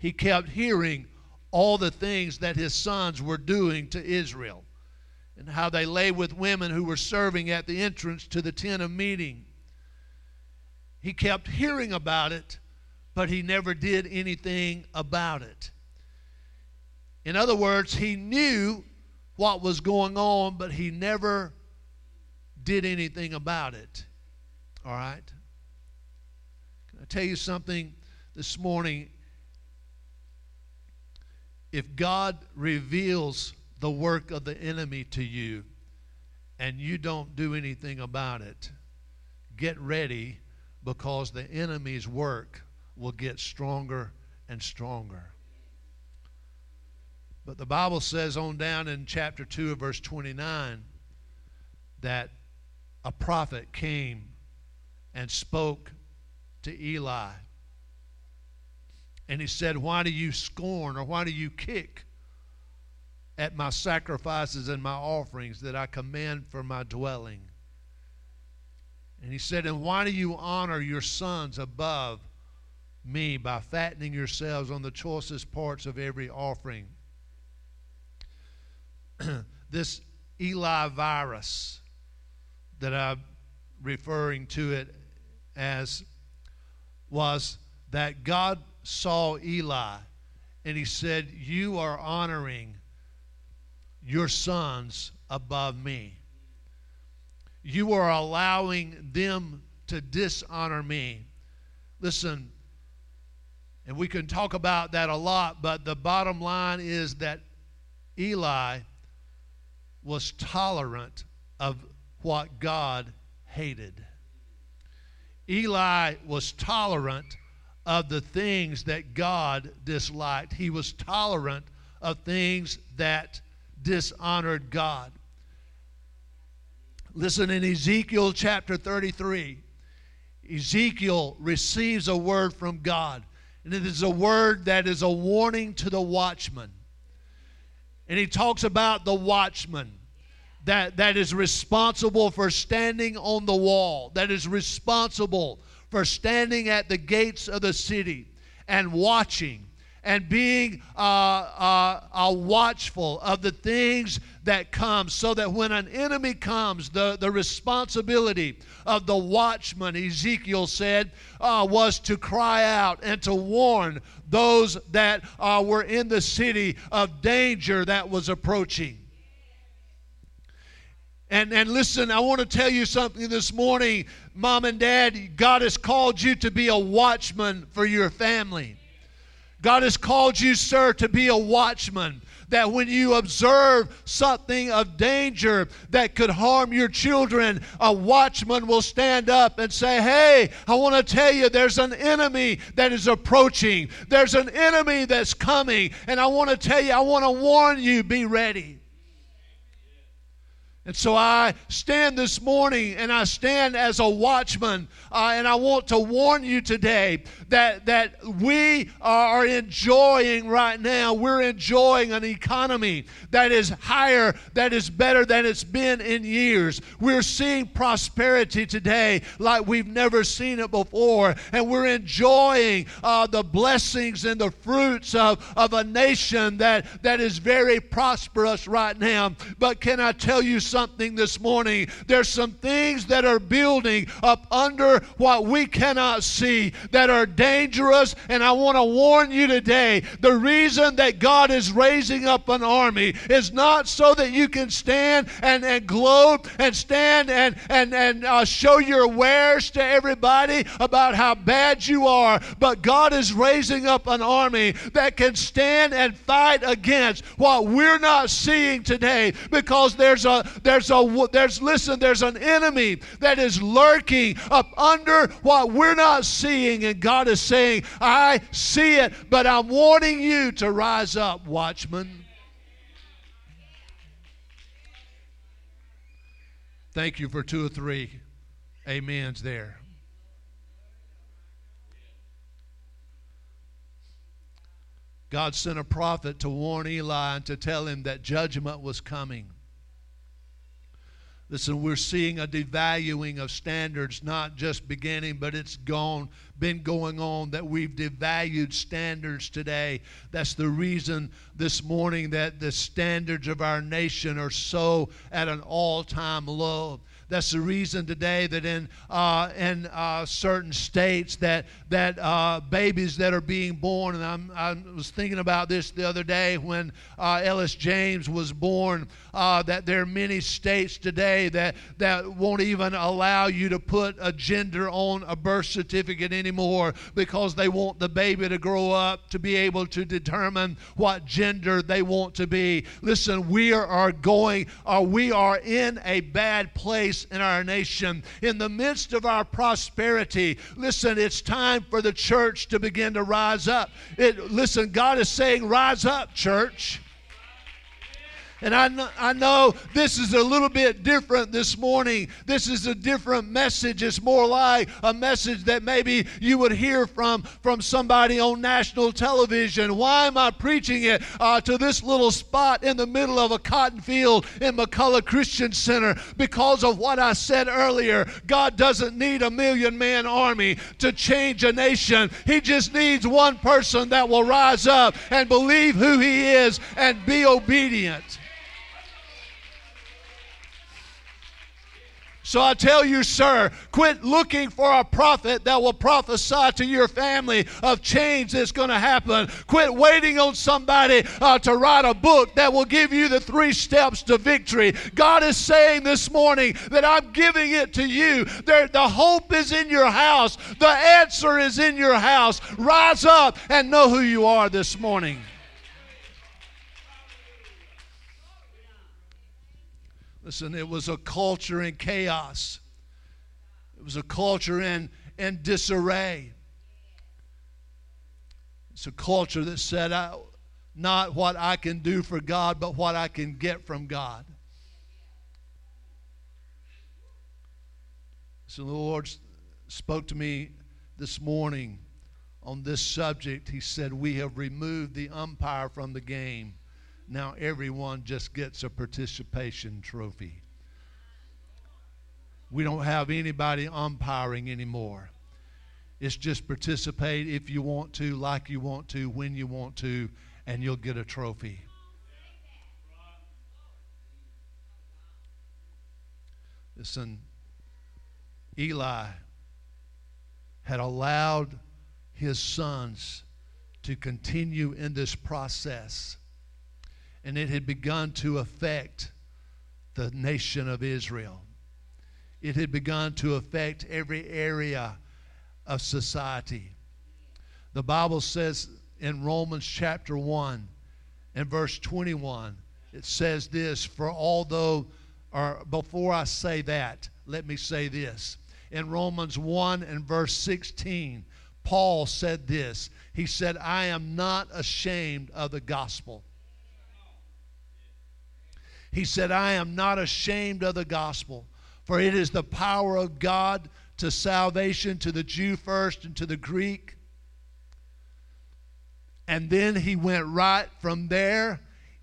[0.00, 1.06] He kept hearing
[1.52, 4.64] all the things that his sons were doing to Israel
[5.36, 8.82] and how they lay with women who were serving at the entrance to the tent
[8.82, 9.44] of meeting.
[11.00, 12.58] He kept hearing about it,
[13.14, 15.70] but he never did anything about it.
[17.24, 18.84] In other words, he knew
[19.36, 21.52] what was going on, but he never
[22.62, 24.04] did anything about it.
[24.84, 25.22] All right?
[26.88, 27.92] Can I tell you something
[28.34, 29.10] this morning?
[31.72, 35.64] if God reveals the work of the enemy to you
[36.58, 38.70] and you don't do anything about it,
[39.56, 40.38] get ready
[40.84, 42.62] because the enemy's work
[43.00, 44.12] will get stronger
[44.48, 45.24] and stronger.
[47.46, 50.84] But the Bible says on down in chapter 2 of verse 29
[52.02, 52.30] that
[53.04, 54.26] a prophet came
[55.14, 55.90] and spoke
[56.62, 57.30] to Eli
[59.30, 62.04] and he said, Why do you scorn or why do you kick
[63.38, 67.40] at my sacrifices and my offerings that I command for my dwelling?
[69.22, 72.20] And he said, And why do you honor your sons above
[73.04, 76.86] me by fattening yourselves on the choicest parts of every offering?
[79.70, 80.00] this
[80.40, 81.80] Eli virus
[82.80, 83.22] that I'm
[83.82, 84.94] referring to it
[85.56, 86.04] as
[87.10, 87.58] was
[87.90, 89.96] that God saw Eli
[90.64, 92.74] and he said, You are honoring
[94.02, 96.14] your sons above me.
[97.62, 101.26] You are allowing them to dishonor me.
[102.00, 102.50] Listen,
[103.90, 107.40] and we can talk about that a lot, but the bottom line is that
[108.16, 108.78] Eli
[110.04, 111.24] was tolerant
[111.58, 111.84] of
[112.22, 113.12] what God
[113.46, 113.94] hated.
[115.48, 117.36] Eli was tolerant
[117.84, 120.52] of the things that God disliked.
[120.52, 121.64] He was tolerant
[122.00, 123.40] of things that
[123.82, 125.10] dishonored God.
[127.12, 129.58] Listen in Ezekiel chapter 33.
[130.48, 133.24] Ezekiel receives a word from God,
[133.64, 136.70] and it is a word that is a warning to the watchman.
[138.08, 139.92] And he talks about the watchman
[140.64, 146.88] that, that is responsible for standing on the wall, that is responsible for standing at
[146.88, 148.28] the gates of the city
[148.68, 149.66] and watching
[150.02, 155.88] and being uh, uh, uh, watchful of the things that come so that when an
[155.88, 161.10] enemy comes the, the responsibility of the watchman ezekiel said
[161.40, 166.76] uh, was to cry out and to warn those that uh, were in the city
[166.90, 168.96] of danger that was approaching
[171.30, 175.36] and, and listen, I want to tell you something this morning, mom and dad.
[175.36, 178.76] God has called you to be a watchman for your family.
[179.62, 182.22] God has called you, sir, to be a watchman.
[182.48, 188.82] That when you observe something of danger that could harm your children, a watchman will
[188.82, 193.06] stand up and say, Hey, I want to tell you there's an enemy that is
[193.06, 193.88] approaching.
[194.08, 195.92] There's an enemy that's coming.
[196.08, 198.80] And I want to tell you, I want to warn you, be ready.
[200.86, 205.54] And so I stand this morning and I stand as a watchman, uh, and I
[205.54, 212.24] want to warn you today that, that we are enjoying right now, we're enjoying an
[212.24, 216.80] economy that is higher, that is better than it's been in years.
[217.00, 223.42] We're seeing prosperity today like we've never seen it before, and we're enjoying uh, the
[223.42, 229.34] blessings and the fruits of, of a nation that, that is very prosperous right now.
[229.58, 231.88] But can I tell you something this morning?
[232.06, 238.14] There's some things that are building up under what we cannot see that are dangerous.
[238.28, 242.62] And I want to warn you today the reason that God is raising up an
[242.62, 247.94] army is not so that you can stand and, and gloat and stand and, and,
[247.94, 253.32] and uh, show your wares to everybody about how bad you are, but God is
[253.32, 259.32] raising up an army that can stand and fight against what we're not seeing today
[259.50, 265.28] because there's a there's a there's listen there's an enemy that is lurking up under
[265.42, 270.52] what we're not seeing and God is saying I see it but I'm warning you
[270.52, 272.20] to rise up watchman
[276.92, 278.20] Thank you for two or three
[278.86, 279.76] amens there.
[285.30, 289.50] God sent a prophet to warn Eli and to tell him that judgment was coming.
[291.50, 296.28] Listen, we're seeing a devaluing of standards, not just beginning, but it's gone,
[296.60, 300.00] been going on that we've devalued standards today.
[300.30, 305.60] That's the reason this morning that the standards of our nation are so at an
[305.62, 307.00] all time low.
[307.30, 313.16] That's the reason today that in uh, in uh, certain states that that uh, babies
[313.18, 316.92] that are being born, and I'm, i was thinking about this the other day when
[317.20, 322.62] uh, Ellis James was born, uh, that there are many states today that that won't
[322.62, 328.00] even allow you to put a gender on a birth certificate anymore because they want
[328.00, 332.48] the baby to grow up to be able to determine what gender they want to
[332.48, 332.84] be.
[333.02, 338.22] Listen, we are going, uh, we are in a bad place in our nation.
[338.42, 343.22] In the midst of our prosperity, listen, it's time for the church to begin to
[343.22, 343.90] rise up.
[344.16, 347.00] It, listen, God is saying, Rise up, church.
[348.62, 352.28] And I know, I know this is a little bit different this morning.
[352.44, 354.02] This is a different message.
[354.02, 359.12] It's more like a message that maybe you would hear from, from somebody on national
[359.12, 359.96] television.
[359.96, 363.58] Why am I preaching it uh, to this little spot in the middle of a
[363.58, 366.16] cotton field in McCullough Christian Center?
[366.36, 368.28] Because of what I said earlier.
[368.46, 373.56] God doesn't need a million man army to change a nation, He just needs one
[373.56, 378.38] person that will rise up and believe who He is and be obedient.
[382.50, 387.06] So I tell you, sir, quit looking for a prophet that will prophesy to your
[387.06, 389.46] family of change that's going to happen.
[389.68, 393.72] Quit waiting on somebody uh, to write a book that will give you the three
[393.72, 394.94] steps to victory.
[395.14, 398.44] God is saying this morning that I'm giving it to you.
[398.66, 402.60] There, the hope is in your house, the answer is in your house.
[402.76, 405.38] Rise up and know who you are this morning.
[410.50, 412.80] Listen, it was a culture in chaos.
[413.96, 416.52] It was a culture in, in disarray.
[418.92, 420.34] It's a culture that said, I,
[420.96, 424.44] not what I can do for God, but what I can get from God.
[428.66, 429.30] So the Lord
[429.86, 430.70] spoke to me
[431.16, 432.00] this morning
[432.64, 433.68] on this subject.
[433.68, 436.74] He said, We have removed the umpire from the game
[437.30, 440.60] now everyone just gets a participation trophy.
[442.72, 445.30] We don't have anybody umpiring anymore.
[446.18, 450.28] It's just participate if you want to, like you want to, when you want to,
[450.66, 451.80] and you'll get a trophy.
[456.96, 457.40] Listen,
[458.76, 459.26] Eli
[460.82, 461.78] had allowed
[462.32, 463.44] his sons
[464.02, 466.36] to continue in this process
[467.44, 469.32] and it had begun to affect
[470.14, 471.62] the nation of Israel.
[472.60, 475.16] It had begun to affect every area
[475.86, 476.92] of society.
[477.94, 478.88] The Bible says
[479.18, 480.86] in Romans chapter 1
[481.54, 482.76] and verse 21,
[483.12, 485.06] it says this For although,
[485.52, 488.58] or before I say that, let me say this.
[488.92, 491.44] In Romans 1 and verse 16,
[491.82, 493.08] Paul said this.
[493.32, 496.44] He said, I am not ashamed of the gospel
[499.12, 501.66] he said, I am not ashamed of the gospel,
[502.04, 503.88] for it is the power of God
[504.18, 507.16] to salvation to the Jew first and to the Greek.
[509.48, 511.80] And then he went right from there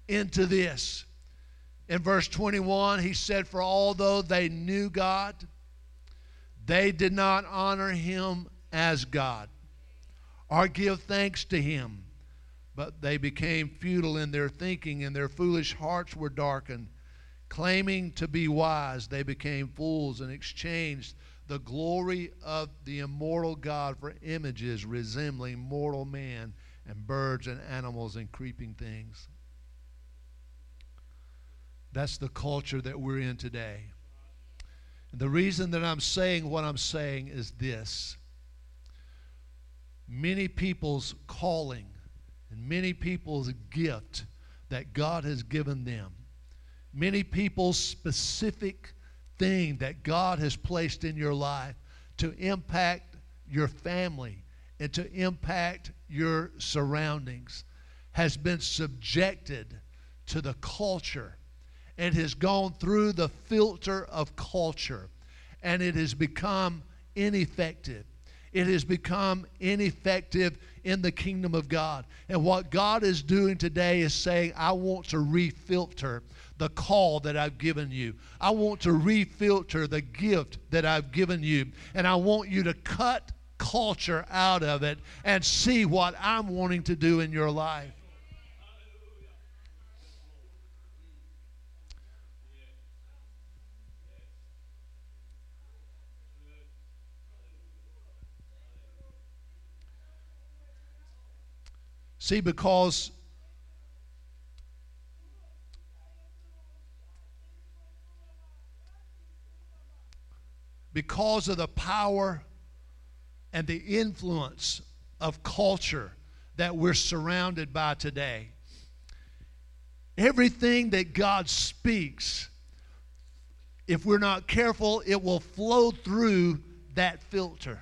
[0.08, 1.04] into this.
[1.90, 5.36] In verse 21, he said, For although they knew God,
[6.66, 9.50] they did not honor him as God
[10.50, 12.04] or give thanks to him
[12.78, 16.88] but they became futile in their thinking, and their foolish hearts were darkened.
[17.50, 21.16] Claiming to be wise, they became fools and exchanged
[21.48, 26.54] the glory of the immortal God for images resembling mortal man
[26.88, 29.28] and birds and animals and creeping things.
[31.94, 33.86] That's the culture that we're in today.
[35.14, 38.18] The reason that I'm saying what I'm saying is this
[40.08, 41.88] many people's calling
[42.52, 44.26] and many people's gift
[44.70, 46.12] that God has given them.
[46.94, 48.94] Many people's specific
[49.38, 51.76] thing that God has placed in your life
[52.18, 53.18] to impact
[53.48, 54.44] your family
[54.80, 57.64] and to impact your surroundings
[58.12, 59.80] has been subjected
[60.28, 61.38] to the culture
[61.98, 65.10] and has gone through the filter of culture
[65.64, 66.84] and it has become
[67.16, 68.06] ineffective.
[68.54, 70.58] It has become ineffective
[70.88, 72.06] in the kingdom of God.
[72.30, 76.22] And what God is doing today is saying, I want to refilter
[76.58, 78.14] the call that I've given you.
[78.40, 81.68] I want to refilter the gift that I've given you.
[81.94, 86.84] And I want you to cut culture out of it and see what I'm wanting
[86.84, 87.92] to do in your life.
[102.28, 103.10] See, because
[110.92, 112.42] because of the power
[113.54, 114.82] and the influence
[115.22, 116.12] of culture
[116.58, 118.50] that we're surrounded by today.
[120.18, 122.50] Everything that God speaks,
[123.88, 126.60] if we're not careful, it will flow through
[126.96, 127.80] that filter.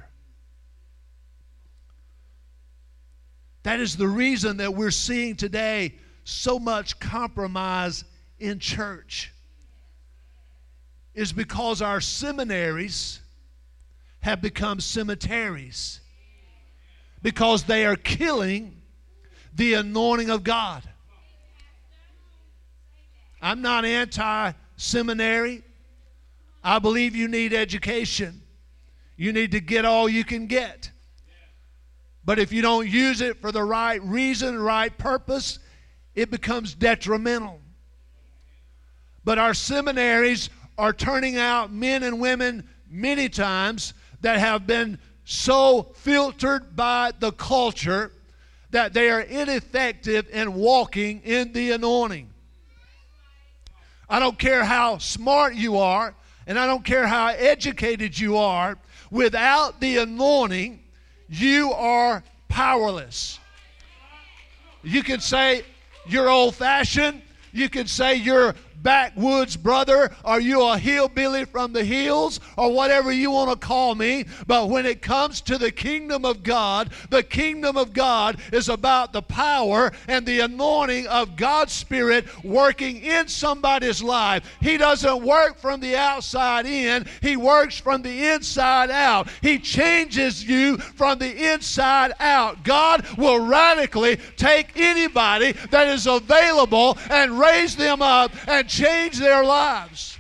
[3.66, 8.04] That is the reason that we're seeing today so much compromise
[8.40, 9.34] in church.
[11.16, 13.22] Is because our seminaries
[14.20, 16.00] have become cemeteries.
[17.24, 18.84] Because they are killing
[19.56, 20.84] the anointing of God.
[23.42, 25.64] I'm not anti seminary.
[26.64, 28.44] I believe you need education.
[29.18, 30.92] You need to get all you can get.
[32.26, 35.60] But if you don't use it for the right reason, right purpose,
[36.16, 37.62] it becomes detrimental.
[39.24, 45.84] But our seminaries are turning out men and women many times that have been so
[45.96, 48.12] filtered by the culture
[48.72, 52.30] that they are ineffective in walking in the anointing.
[54.10, 56.14] I don't care how smart you are,
[56.46, 58.78] and I don't care how educated you are,
[59.10, 60.82] without the anointing,
[61.30, 63.40] you are powerless.
[64.84, 65.64] You can say
[66.08, 67.22] you're old fashioned,
[67.52, 68.56] you can say you're
[68.86, 70.16] backwoods brother?
[70.24, 72.40] Are you a hillbilly from the hills?
[72.56, 74.26] Or whatever you want to call me.
[74.46, 79.12] But when it comes to the kingdom of God, the kingdom of God is about
[79.12, 84.56] the power and the anointing of God's Spirit working in somebody's life.
[84.62, 89.28] He doesn't work from the outside in, He works from the inside out.
[89.42, 92.64] He changes you from the inside out.
[92.64, 99.44] God will radically take anybody that is available and raise them up and change their
[99.44, 100.18] lives.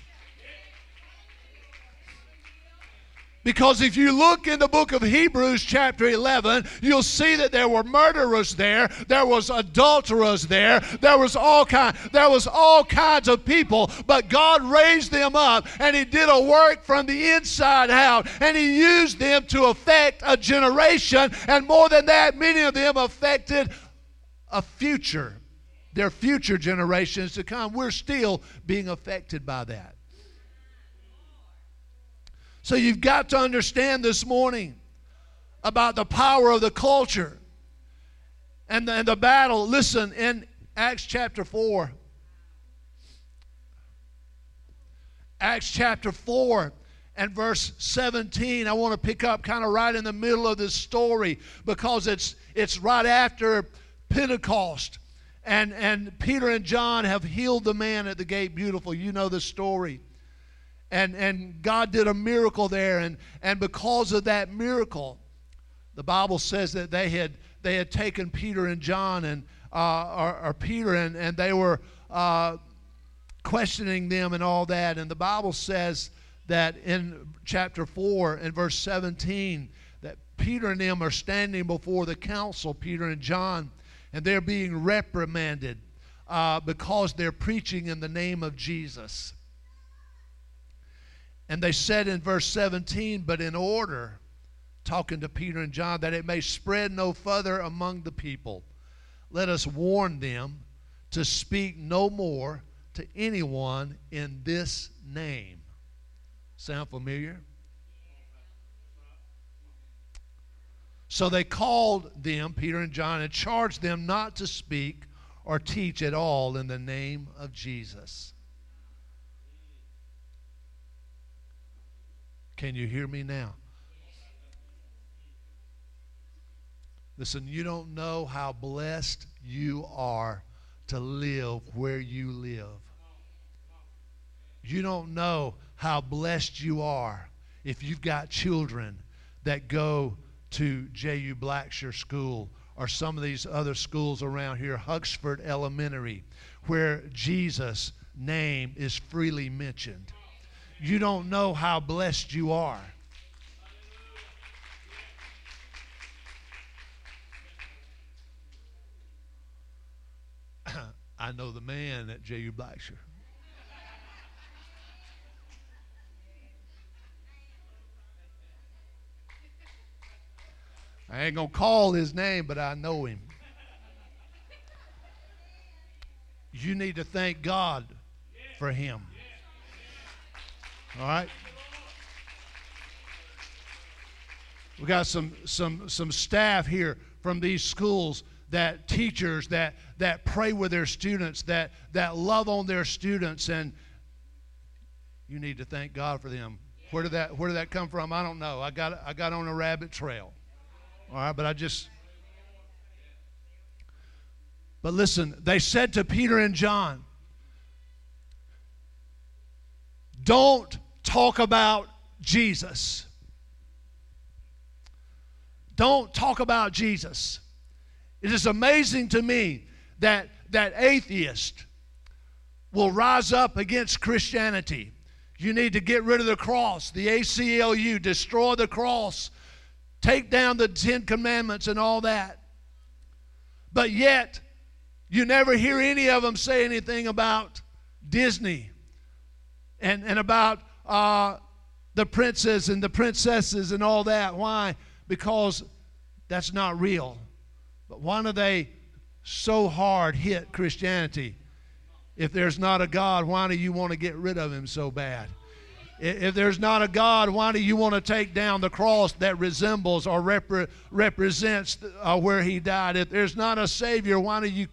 [3.43, 7.70] Because if you look in the book of Hebrews, chapter 11, you'll see that there
[7.70, 13.28] were murderers there, there was adulterers there, there was all kind, there was all kinds
[13.28, 17.91] of people, but God raised them up and He did a work from the inside
[17.91, 22.74] out, and He used them to affect a generation, and more than that, many of
[22.74, 23.70] them affected
[24.51, 25.36] a future
[25.96, 27.74] their future generations to come.
[27.74, 29.96] We're still being affected by that.
[32.62, 34.76] So you've got to understand this morning
[35.64, 37.38] about the power of the culture
[38.68, 39.68] and the, and the battle.
[39.68, 41.91] Listen, in Acts chapter 4,
[45.39, 46.74] Acts chapter 4
[47.16, 48.68] and verse 17.
[48.68, 52.08] I want to pick up kind of right in the middle of this story because
[52.08, 53.66] it's it's right after
[54.10, 55.00] Pentecost
[55.46, 58.93] and, and Peter and John have healed the man at the gate beautiful.
[58.93, 60.02] You know the story.
[60.91, 63.00] And, and God did a miracle there.
[63.00, 65.20] And, and because of that miracle,
[65.96, 69.43] the Bible says that they had, they had taken Peter and John and
[69.74, 72.56] uh, or, or, Peter and, and they were uh,
[73.43, 74.98] questioning them and all that.
[74.98, 76.12] And the Bible says
[76.48, 79.70] that in chapter 4 and verse 17
[80.02, 83.70] that Peter and them are standing before the council, Peter and John,
[84.16, 85.78] and they're being reprimanded
[86.30, 89.34] uh, because they're preaching in the name of Jesus.
[91.49, 94.18] And they said in verse 17, but in order,
[94.86, 98.63] talking to Peter and John, that it may spread no further among the people,
[99.32, 100.59] let us warn them
[101.11, 102.63] to speak no more
[102.93, 105.61] to anyone in this name.
[106.55, 107.41] Sound familiar?
[111.16, 115.03] So they called them, Peter and John, and charged them not to speak
[115.45, 118.34] or teach at all in the name of Jesus.
[122.57, 123.53] Can you hear me now?
[127.18, 130.43] Listen, you don't know how blessed you are
[130.88, 132.82] to live where you live.
[134.66, 137.30] You don't know how blessed you are
[137.63, 138.99] if you've got children
[139.45, 140.18] that go
[140.56, 141.36] to J.U.
[141.36, 146.24] Blackshear School or some of these other schools around here, Huxford Elementary,
[146.68, 150.14] where Jesus' name is freely mentioned.
[150.80, 152.80] You don't know how blessed you are.
[161.20, 162.53] I know the man at J.U.
[162.53, 163.05] Blackshear.
[171.16, 173.22] I ain't going to call his name, but I know him.
[176.51, 177.86] You need to thank God
[178.59, 179.01] for him.
[180.99, 181.30] All right?
[184.78, 190.51] We got some some some staff here from these schools that teachers that that pray
[190.51, 193.72] with their students that that love on their students and
[195.30, 196.59] you need to thank God for them.
[196.91, 198.11] Where did that where did that come from?
[198.11, 198.59] I don't know.
[198.61, 200.34] I got I got on a rabbit trail.
[201.12, 201.89] All right, but I just.
[204.82, 207.03] But listen, they said to Peter and John,
[210.24, 211.88] don't talk about
[212.22, 213.06] Jesus.
[215.76, 217.39] Don't talk about Jesus.
[218.22, 219.66] It is amazing to me
[219.99, 221.66] that that atheist
[222.72, 224.93] will rise up against Christianity.
[225.38, 229.32] You need to get rid of the cross, the ACLU, destroy the cross,
[230.06, 232.39] take down the Ten Commandments and all that.
[233.74, 234.39] But yet,
[235.10, 237.62] you never hear any of them say anything about
[238.08, 238.70] Disney
[239.80, 241.38] and, and about uh,
[241.95, 244.36] the princes and the princesses and all that.
[244.36, 244.76] Why?
[245.08, 245.64] Because
[246.28, 247.18] that's not real.
[247.89, 248.70] But why do they
[249.24, 251.36] so hard hit Christianity?
[252.16, 254.91] If there's not a God, why do you want to get rid of him so
[254.91, 255.30] bad?
[255.98, 259.39] If there's not a God, why do you want to take down the cross that
[259.39, 262.98] resembles or repre- represents uh, where he died?
[262.98, 264.68] If there's not a Savior, why do you.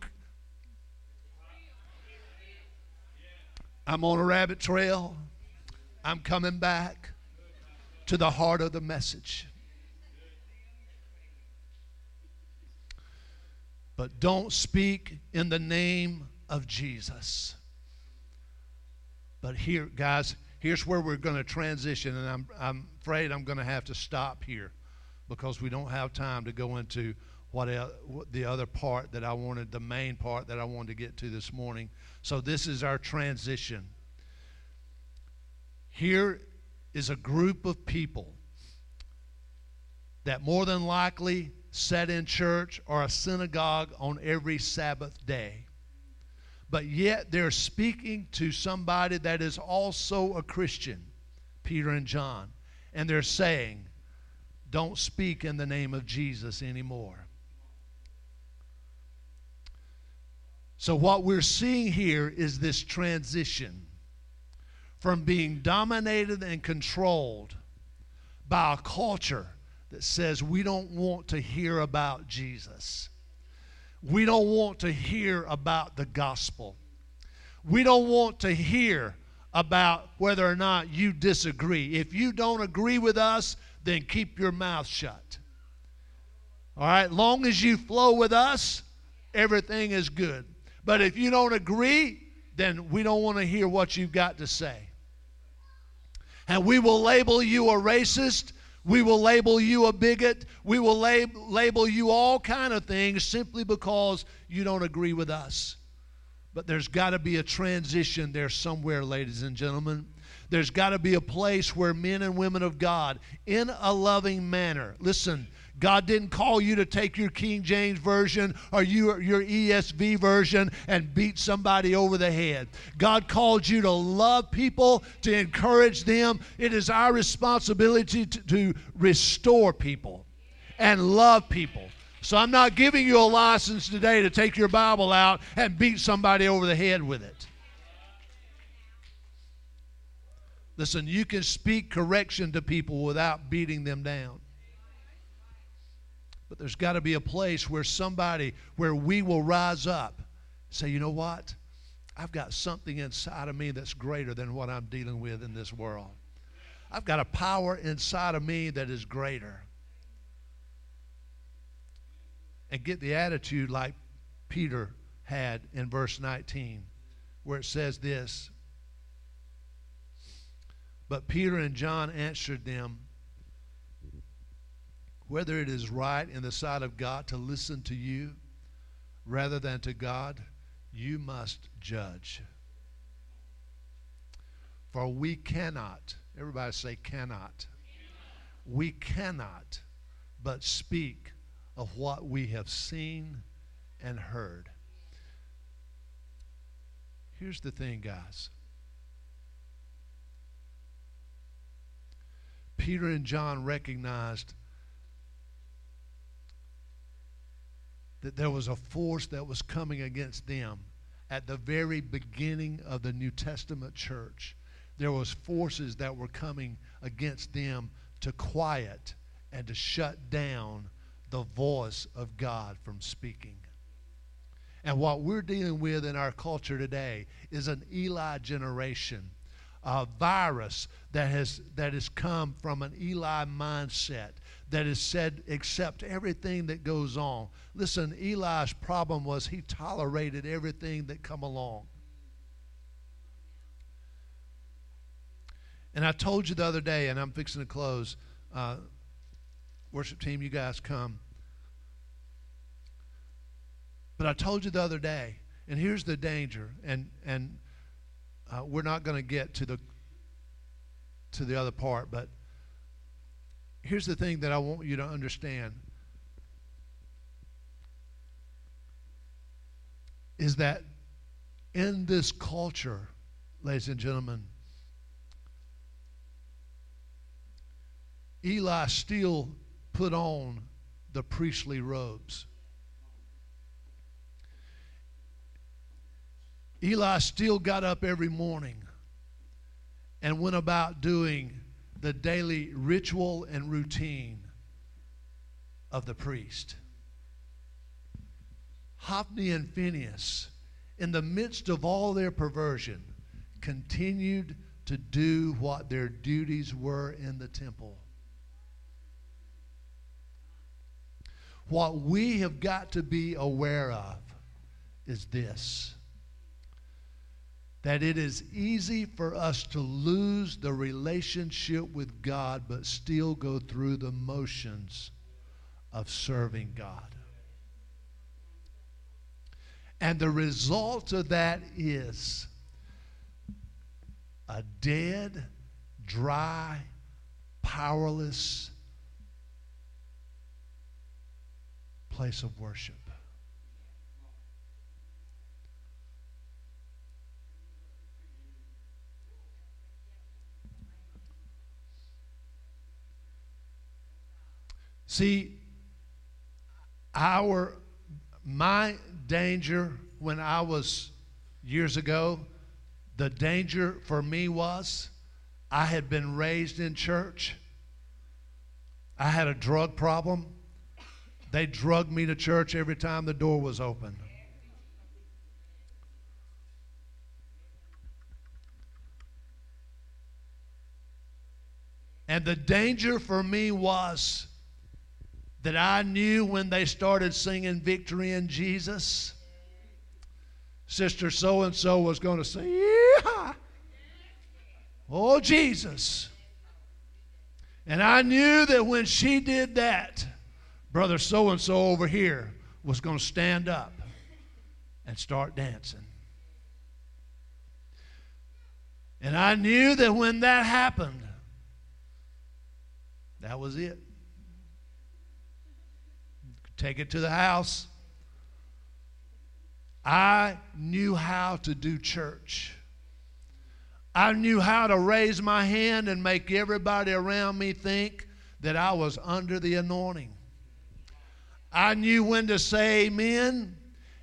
[3.86, 5.16] I'm on a rabbit trail.
[6.04, 7.10] I'm coming back
[8.06, 9.46] to the heart of the message.
[13.96, 17.54] But don't speak in the name of Jesus.
[19.40, 23.58] But here, guys, here's where we're going to transition, and I'm, I'm afraid I'm going
[23.58, 24.70] to have to stop here
[25.28, 27.14] because we don't have time to go into
[27.50, 27.66] what,
[28.30, 31.30] the other part that I wanted, the main part that I wanted to get to
[31.30, 31.90] this morning.
[32.22, 33.88] So this is our transition.
[35.90, 36.40] Here
[36.94, 38.32] is a group of people
[40.22, 45.66] that more than likely sat in church or a synagogue on every Sabbath day
[46.72, 51.04] but yet they're speaking to somebody that is also a Christian,
[51.62, 52.50] Peter and John,
[52.94, 53.84] and they're saying,
[54.70, 57.26] Don't speak in the name of Jesus anymore.
[60.78, 63.86] So, what we're seeing here is this transition
[64.98, 67.54] from being dominated and controlled
[68.48, 69.48] by a culture
[69.90, 73.10] that says we don't want to hear about Jesus
[74.02, 76.76] we don't want to hear about the gospel.
[77.64, 79.14] We don't want to hear
[79.54, 81.94] about whether or not you disagree.
[81.94, 85.38] If you don't agree with us, then keep your mouth shut.
[86.76, 88.82] All right, long as you flow with us,
[89.34, 90.44] everything is good.
[90.84, 92.20] But if you don't agree,
[92.56, 94.76] then we don't want to hear what you've got to say.
[96.48, 98.52] And we will label you a racist
[98.84, 100.46] we will label you a bigot.
[100.64, 105.30] We will lab- label you all kind of things simply because you don't agree with
[105.30, 105.76] us.
[106.54, 110.06] But there's got to be a transition there somewhere, ladies and gentlemen.
[110.50, 114.50] There's got to be a place where men and women of God, in a loving
[114.50, 115.46] manner, listen,
[115.82, 120.70] God didn't call you to take your King James Version or your, your ESV version
[120.86, 122.68] and beat somebody over the head.
[122.98, 126.38] God called you to love people, to encourage them.
[126.56, 130.24] It is our responsibility to, to restore people
[130.78, 131.88] and love people.
[132.20, 135.98] So I'm not giving you a license today to take your Bible out and beat
[135.98, 137.48] somebody over the head with it.
[140.76, 144.41] Listen, you can speak correction to people without beating them down.
[146.52, 150.20] But there's got to be a place where somebody, where we will rise up,
[150.68, 151.54] say, you know what?
[152.14, 155.72] I've got something inside of me that's greater than what I'm dealing with in this
[155.72, 156.10] world.
[156.90, 159.62] I've got a power inside of me that is greater.
[162.70, 163.94] And get the attitude like
[164.50, 164.90] Peter
[165.22, 166.84] had in verse 19,
[167.44, 168.50] where it says this
[171.08, 173.01] But Peter and John answered them,
[175.32, 178.32] whether it is right in the sight of God to listen to you
[179.24, 180.38] rather than to God,
[180.92, 182.42] you must judge.
[184.92, 187.66] For we cannot, everybody say cannot.
[188.66, 189.80] We cannot
[190.42, 191.32] but speak
[191.78, 193.38] of what we have seen
[194.02, 194.68] and heard.
[197.40, 198.50] Here's the thing, guys.
[202.76, 204.52] Peter and John recognized
[208.22, 210.80] that there was a force that was coming against them
[211.30, 214.56] at the very beginning of the New Testament church.
[214.98, 219.14] There was forces that were coming against them to quiet
[219.52, 220.88] and to shut down
[221.30, 223.56] the voice of God from speaking.
[224.84, 229.30] And what we're dealing with in our culture today is an Eli generation,
[229.84, 234.32] a virus that has, that has come from an Eli mindset
[234.72, 237.48] that has said, accept everything that goes on.
[237.74, 241.86] Listen, Eli's problem was he tolerated everything that come along.
[245.94, 248.16] And I told you the other day, and I'm fixing to close.
[248.54, 248.76] Uh,
[249.92, 251.18] worship team, you guys come.
[254.16, 255.36] But I told you the other day,
[255.68, 257.58] and here's the danger, and and
[258.50, 259.78] uh, we're not going to get to the
[261.32, 262.28] to the other part, but
[263.82, 265.74] here's the thing that I want you to understand
[270.38, 270.82] is that
[271.74, 273.08] in this culture,
[273.62, 274.44] ladies and gentlemen,
[278.44, 279.48] Eli still
[279.92, 280.60] put on
[281.12, 282.46] the priestly robes.
[286.82, 288.82] Eli still got up every morning
[290.22, 291.52] and went about doing
[292.02, 294.40] the daily ritual and routine
[295.92, 296.74] of the priest.
[298.96, 300.48] Hophni and Phinehas,
[300.98, 303.02] in the midst of all their perversion,
[303.60, 307.96] continued to do what their duties were in the temple.
[311.68, 314.18] What we have got to be aware of
[315.06, 315.94] is this
[317.82, 323.58] that it is easy for us to lose the relationship with God but still go
[323.58, 325.10] through the motions
[325.92, 327.14] of serving God.
[330.00, 332.46] And the result of that is
[334.48, 335.44] a dead,
[336.06, 336.78] dry,
[337.62, 338.70] powerless
[342.10, 343.01] place of worship.
[355.12, 355.58] See,
[357.14, 357.74] our
[358.46, 358.96] my
[359.26, 361.10] danger when I was
[361.62, 362.40] years ago,
[363.18, 365.10] the danger for me was
[365.70, 367.56] I had been raised in church.
[369.18, 370.46] I had a drug problem.
[371.50, 374.16] They drugged me to church every time the door was open.
[382.26, 384.46] And the danger for me was
[385.62, 389.34] that I knew when they started singing Victory in Jesus,
[390.86, 393.54] Sister so and so was going to say, Yeah,
[395.10, 396.28] oh Jesus.
[397.86, 400.24] And I knew that when she did that,
[400.92, 402.52] Brother so and so over here
[402.84, 403.92] was going to stand up
[405.06, 406.04] and start dancing.
[409.20, 411.22] And I knew that when that happened,
[413.40, 413.98] that was it.
[416.82, 417.86] Take it to the house.
[420.04, 422.74] I knew how to do church.
[424.16, 428.26] I knew how to raise my hand and make everybody around me think
[428.62, 430.32] that I was under the anointing.
[431.72, 433.76] I knew when to say amen,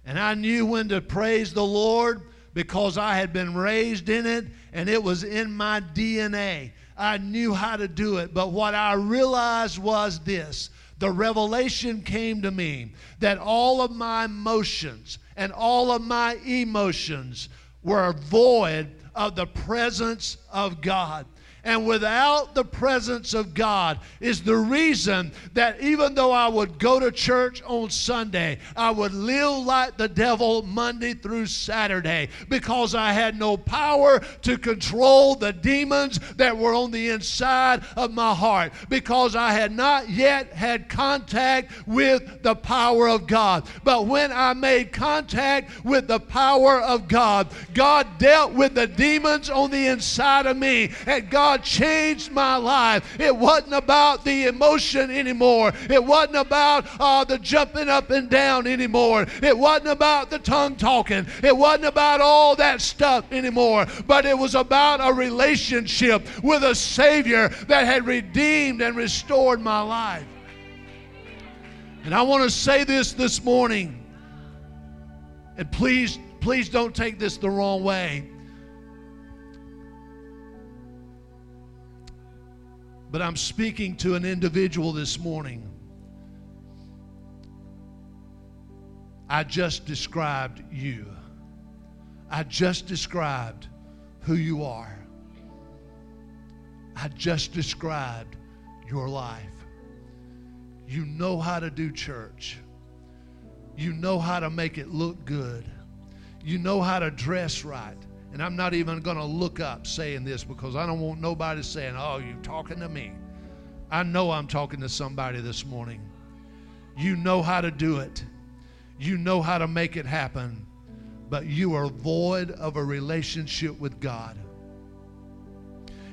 [0.04, 4.48] and I knew when to praise the Lord because I had been raised in it
[4.74, 6.74] and it was in my DNA.
[6.98, 8.34] I knew how to do it.
[8.34, 14.26] But what I realized was this the revelation came to me that all of my
[14.26, 17.50] emotions and all of my emotions
[17.84, 21.26] were void of the presence of God
[21.64, 27.00] and without the presence of God is the reason that even though I would go
[27.00, 33.12] to church on Sunday, I would live like the devil Monday through Saturday because I
[33.12, 38.72] had no power to control the demons that were on the inside of my heart
[38.88, 43.68] because I had not yet had contact with the power of God.
[43.84, 49.50] But when I made contact with the power of God, God dealt with the demons
[49.50, 53.20] on the inside of me and God God changed my life.
[53.20, 55.74] It wasn't about the emotion anymore.
[55.90, 59.26] It wasn't about uh, the jumping up and down anymore.
[59.42, 61.26] It wasn't about the tongue talking.
[61.42, 63.88] It wasn't about all that stuff anymore.
[64.06, 69.82] But it was about a relationship with a Savior that had redeemed and restored my
[69.82, 70.28] life.
[72.04, 74.06] And I want to say this this morning.
[75.58, 78.30] And please, please don't take this the wrong way.
[83.12, 85.68] But I'm speaking to an individual this morning.
[89.28, 91.08] I just described you.
[92.30, 93.68] I just described
[94.22, 94.98] who you are.
[96.96, 98.36] I just described
[98.88, 99.46] your life.
[100.88, 102.58] You know how to do church.
[103.78, 105.66] You know how to make it look good.
[106.44, 107.98] You know how to dress right.
[108.32, 111.64] And I'm not even going to look up saying this because I don't want nobody
[111.64, 113.12] saying, oh, you're talking to me.
[113.92, 116.02] I know I'm talking to somebody this morning.
[116.96, 118.24] You know how to do it,
[119.00, 120.66] you know how to make it happen,
[121.30, 124.38] but you are void of a relationship with God.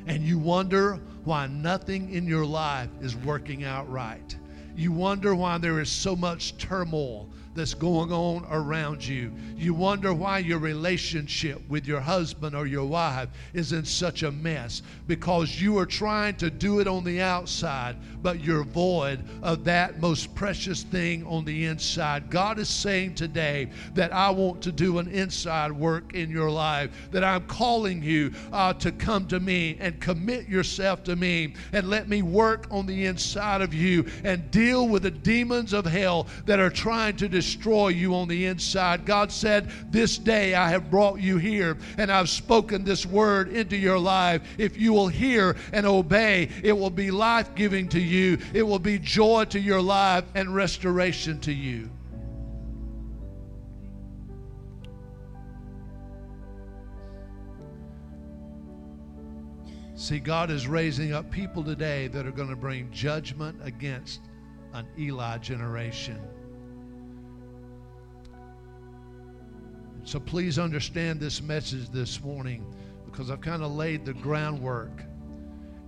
[0.07, 4.37] And you wonder why nothing in your life is working out right.
[4.77, 9.33] You wonder why there is so much turmoil that's going on around you.
[9.57, 14.31] You wonder why your relationship with your husband or your wife is in such a
[14.31, 19.65] mess because you are trying to do it on the outside, but you're void of
[19.65, 22.31] that most precious thing on the inside.
[22.31, 26.91] God is saying today that I want to do an inside work in your life,
[27.11, 31.89] that I'm calling you uh, to come to me and commit yourself to me and
[31.89, 36.27] let me work on the inside of you and deal with the demons of hell
[36.45, 39.05] that are trying to destroy you on the inside.
[39.05, 43.77] God said, This day I have brought you here and I've spoken this word into
[43.77, 44.43] your life.
[44.59, 48.79] If you will hear and obey, it will be life giving to you, it will
[48.79, 51.91] be joy to your life and restoration to you.
[59.97, 64.21] See, God is raising up people today that are going to bring judgment against
[64.75, 66.21] an Eli generation.
[70.07, 72.65] So please understand this message this morning
[73.07, 75.03] because I've kind of laid the groundwork.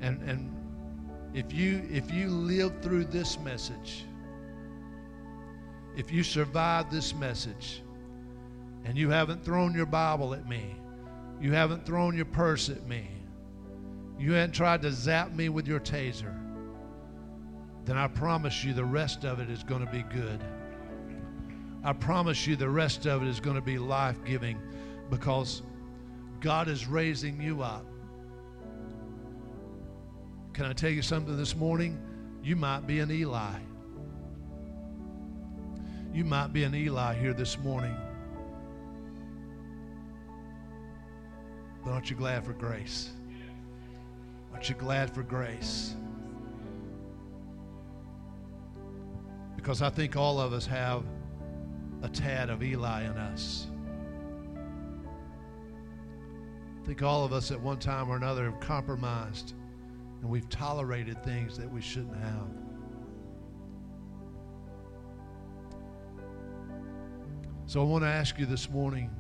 [0.01, 0.53] And, and
[1.35, 4.05] if you if you live through this message,
[5.97, 7.81] if you survive this message,
[8.85, 10.75] and you haven't thrown your Bible at me,
[11.41, 13.07] you haven't thrown your purse at me,
[14.19, 16.37] you haven't tried to zap me with your taser,
[17.85, 20.43] then I promise you the rest of it is going to be good.
[21.85, 24.59] I promise you the rest of it is going to be life giving
[25.11, 25.63] because
[26.41, 27.85] God is raising you up.
[30.53, 32.01] Can I tell you something this morning?
[32.43, 33.59] You might be an Eli.
[36.13, 37.95] You might be an Eli here this morning.
[41.85, 43.11] But aren't you glad for grace?
[44.53, 45.95] Aren't you glad for grace?
[49.55, 51.05] Because I think all of us have
[52.03, 53.67] a tad of Eli in us.
[56.83, 59.55] I think all of us at one time or another have compromised
[60.21, 62.49] and we've tolerated things that we shouldn't have.
[67.67, 69.11] So I want to ask you this morning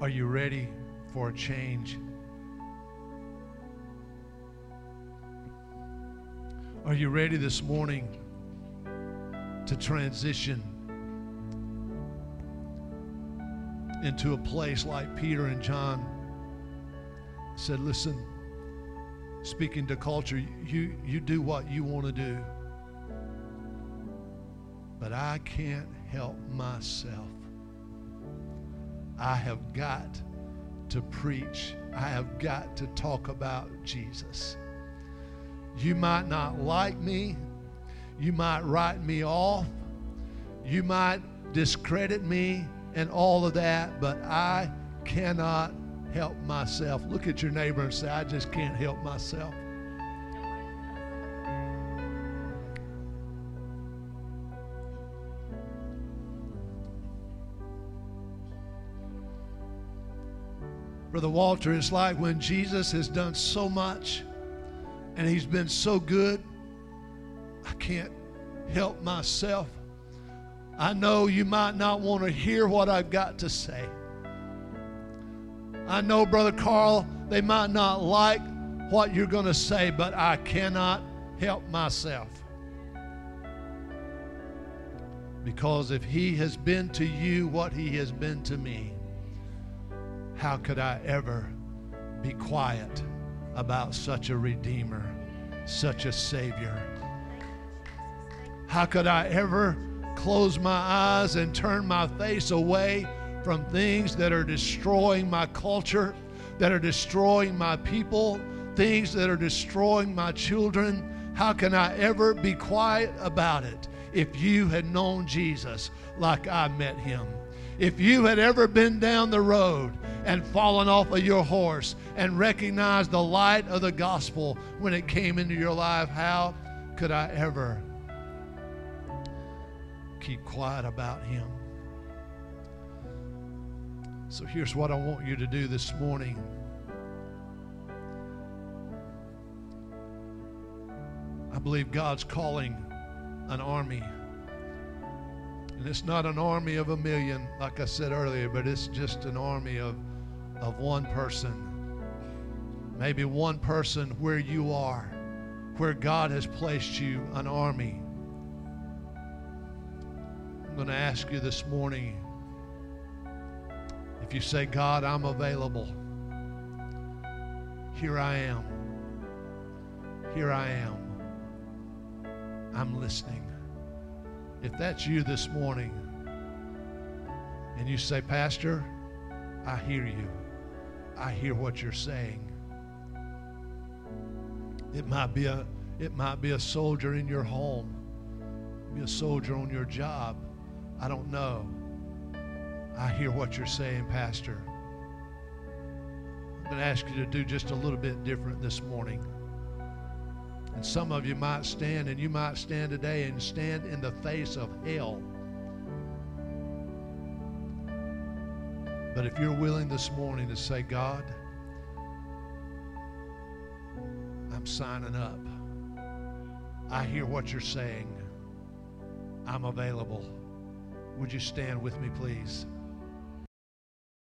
[0.00, 0.68] are you ready
[1.12, 1.98] for a change?
[6.84, 8.08] Are you ready this morning
[9.68, 10.62] to transition
[14.02, 16.06] into a place like Peter and John
[17.54, 18.24] said, Listen,
[19.42, 22.38] speaking to culture, you, you do what you want to do,
[24.98, 27.28] but I can't help myself.
[29.18, 30.18] I have got
[30.88, 34.56] to preach, I have got to talk about Jesus.
[35.76, 37.36] You might not like me.
[38.20, 39.66] You might write me off.
[40.64, 41.20] You might
[41.52, 42.64] discredit me
[42.94, 44.70] and all of that, but I
[45.04, 45.72] cannot
[46.12, 47.02] help myself.
[47.08, 49.54] Look at your neighbor and say, I just can't help myself.
[61.10, 64.22] Brother Walter, it's like when Jesus has done so much
[65.16, 66.42] and he's been so good,
[67.78, 68.12] can't
[68.72, 69.68] help myself.
[70.78, 73.84] I know you might not want to hear what I've got to say.
[75.86, 78.40] I know, Brother Carl, they might not like
[78.90, 81.02] what you're going to say, but I cannot
[81.40, 82.28] help myself.
[85.44, 88.92] Because if he has been to you what he has been to me,
[90.36, 91.50] how could I ever
[92.22, 93.02] be quiet?
[93.58, 95.02] about such a Redeemer,
[95.66, 96.80] such a Savior.
[98.68, 99.78] How could I ever
[100.14, 103.06] close my eyes and turn my face away
[103.42, 106.14] from things that are destroying my culture,
[106.58, 108.38] that are destroying my people,
[108.76, 111.32] things that are destroying my children?
[111.32, 116.68] How can I ever be quiet about it if you had known Jesus like I
[116.68, 117.26] met him?
[117.78, 119.94] If you had ever been down the road
[120.26, 125.08] and fallen off of your horse and recognized the light of the gospel when it
[125.08, 126.54] came into your life, how
[126.98, 127.80] could I ever
[130.28, 131.48] keep quiet about him?
[134.28, 136.38] So here's what I want you to do this morning.
[141.50, 142.76] I believe God's calling
[143.48, 144.02] an army
[145.78, 149.24] and it's not an army of a million, like I said earlier, but it's just
[149.24, 149.96] an army of,
[150.60, 152.02] of one person.
[152.98, 155.10] Maybe one person where you are,
[155.76, 158.02] where God has placed you, an army.
[160.78, 162.16] Going to ask you this morning
[164.22, 165.88] if you say, God, I'm available,
[167.94, 168.62] here I am.
[170.36, 170.96] Here I am.
[172.76, 173.44] I'm listening.
[174.62, 175.90] If that's you this morning
[177.76, 178.84] and you say, Pastor,
[179.66, 180.28] I hear you,
[181.16, 182.38] I hear what you're saying.
[184.94, 185.66] It might be a
[185.98, 187.96] it might be a soldier in your home,
[188.94, 190.36] be a soldier on your job.
[191.00, 191.68] I don't know.
[192.96, 194.62] I hear what you're saying, Pastor.
[196.58, 199.24] I'm going to ask you to do just a little bit different this morning.
[200.74, 204.12] And some of you might stand, and you might stand today and stand in the
[204.12, 205.22] face of hell.
[209.14, 211.24] But if you're willing this morning to say, God,
[214.52, 215.38] I'm signing up.
[216.90, 218.08] I hear what you're saying.
[219.46, 220.24] I'm available.
[221.18, 222.64] Would you stand with me, please?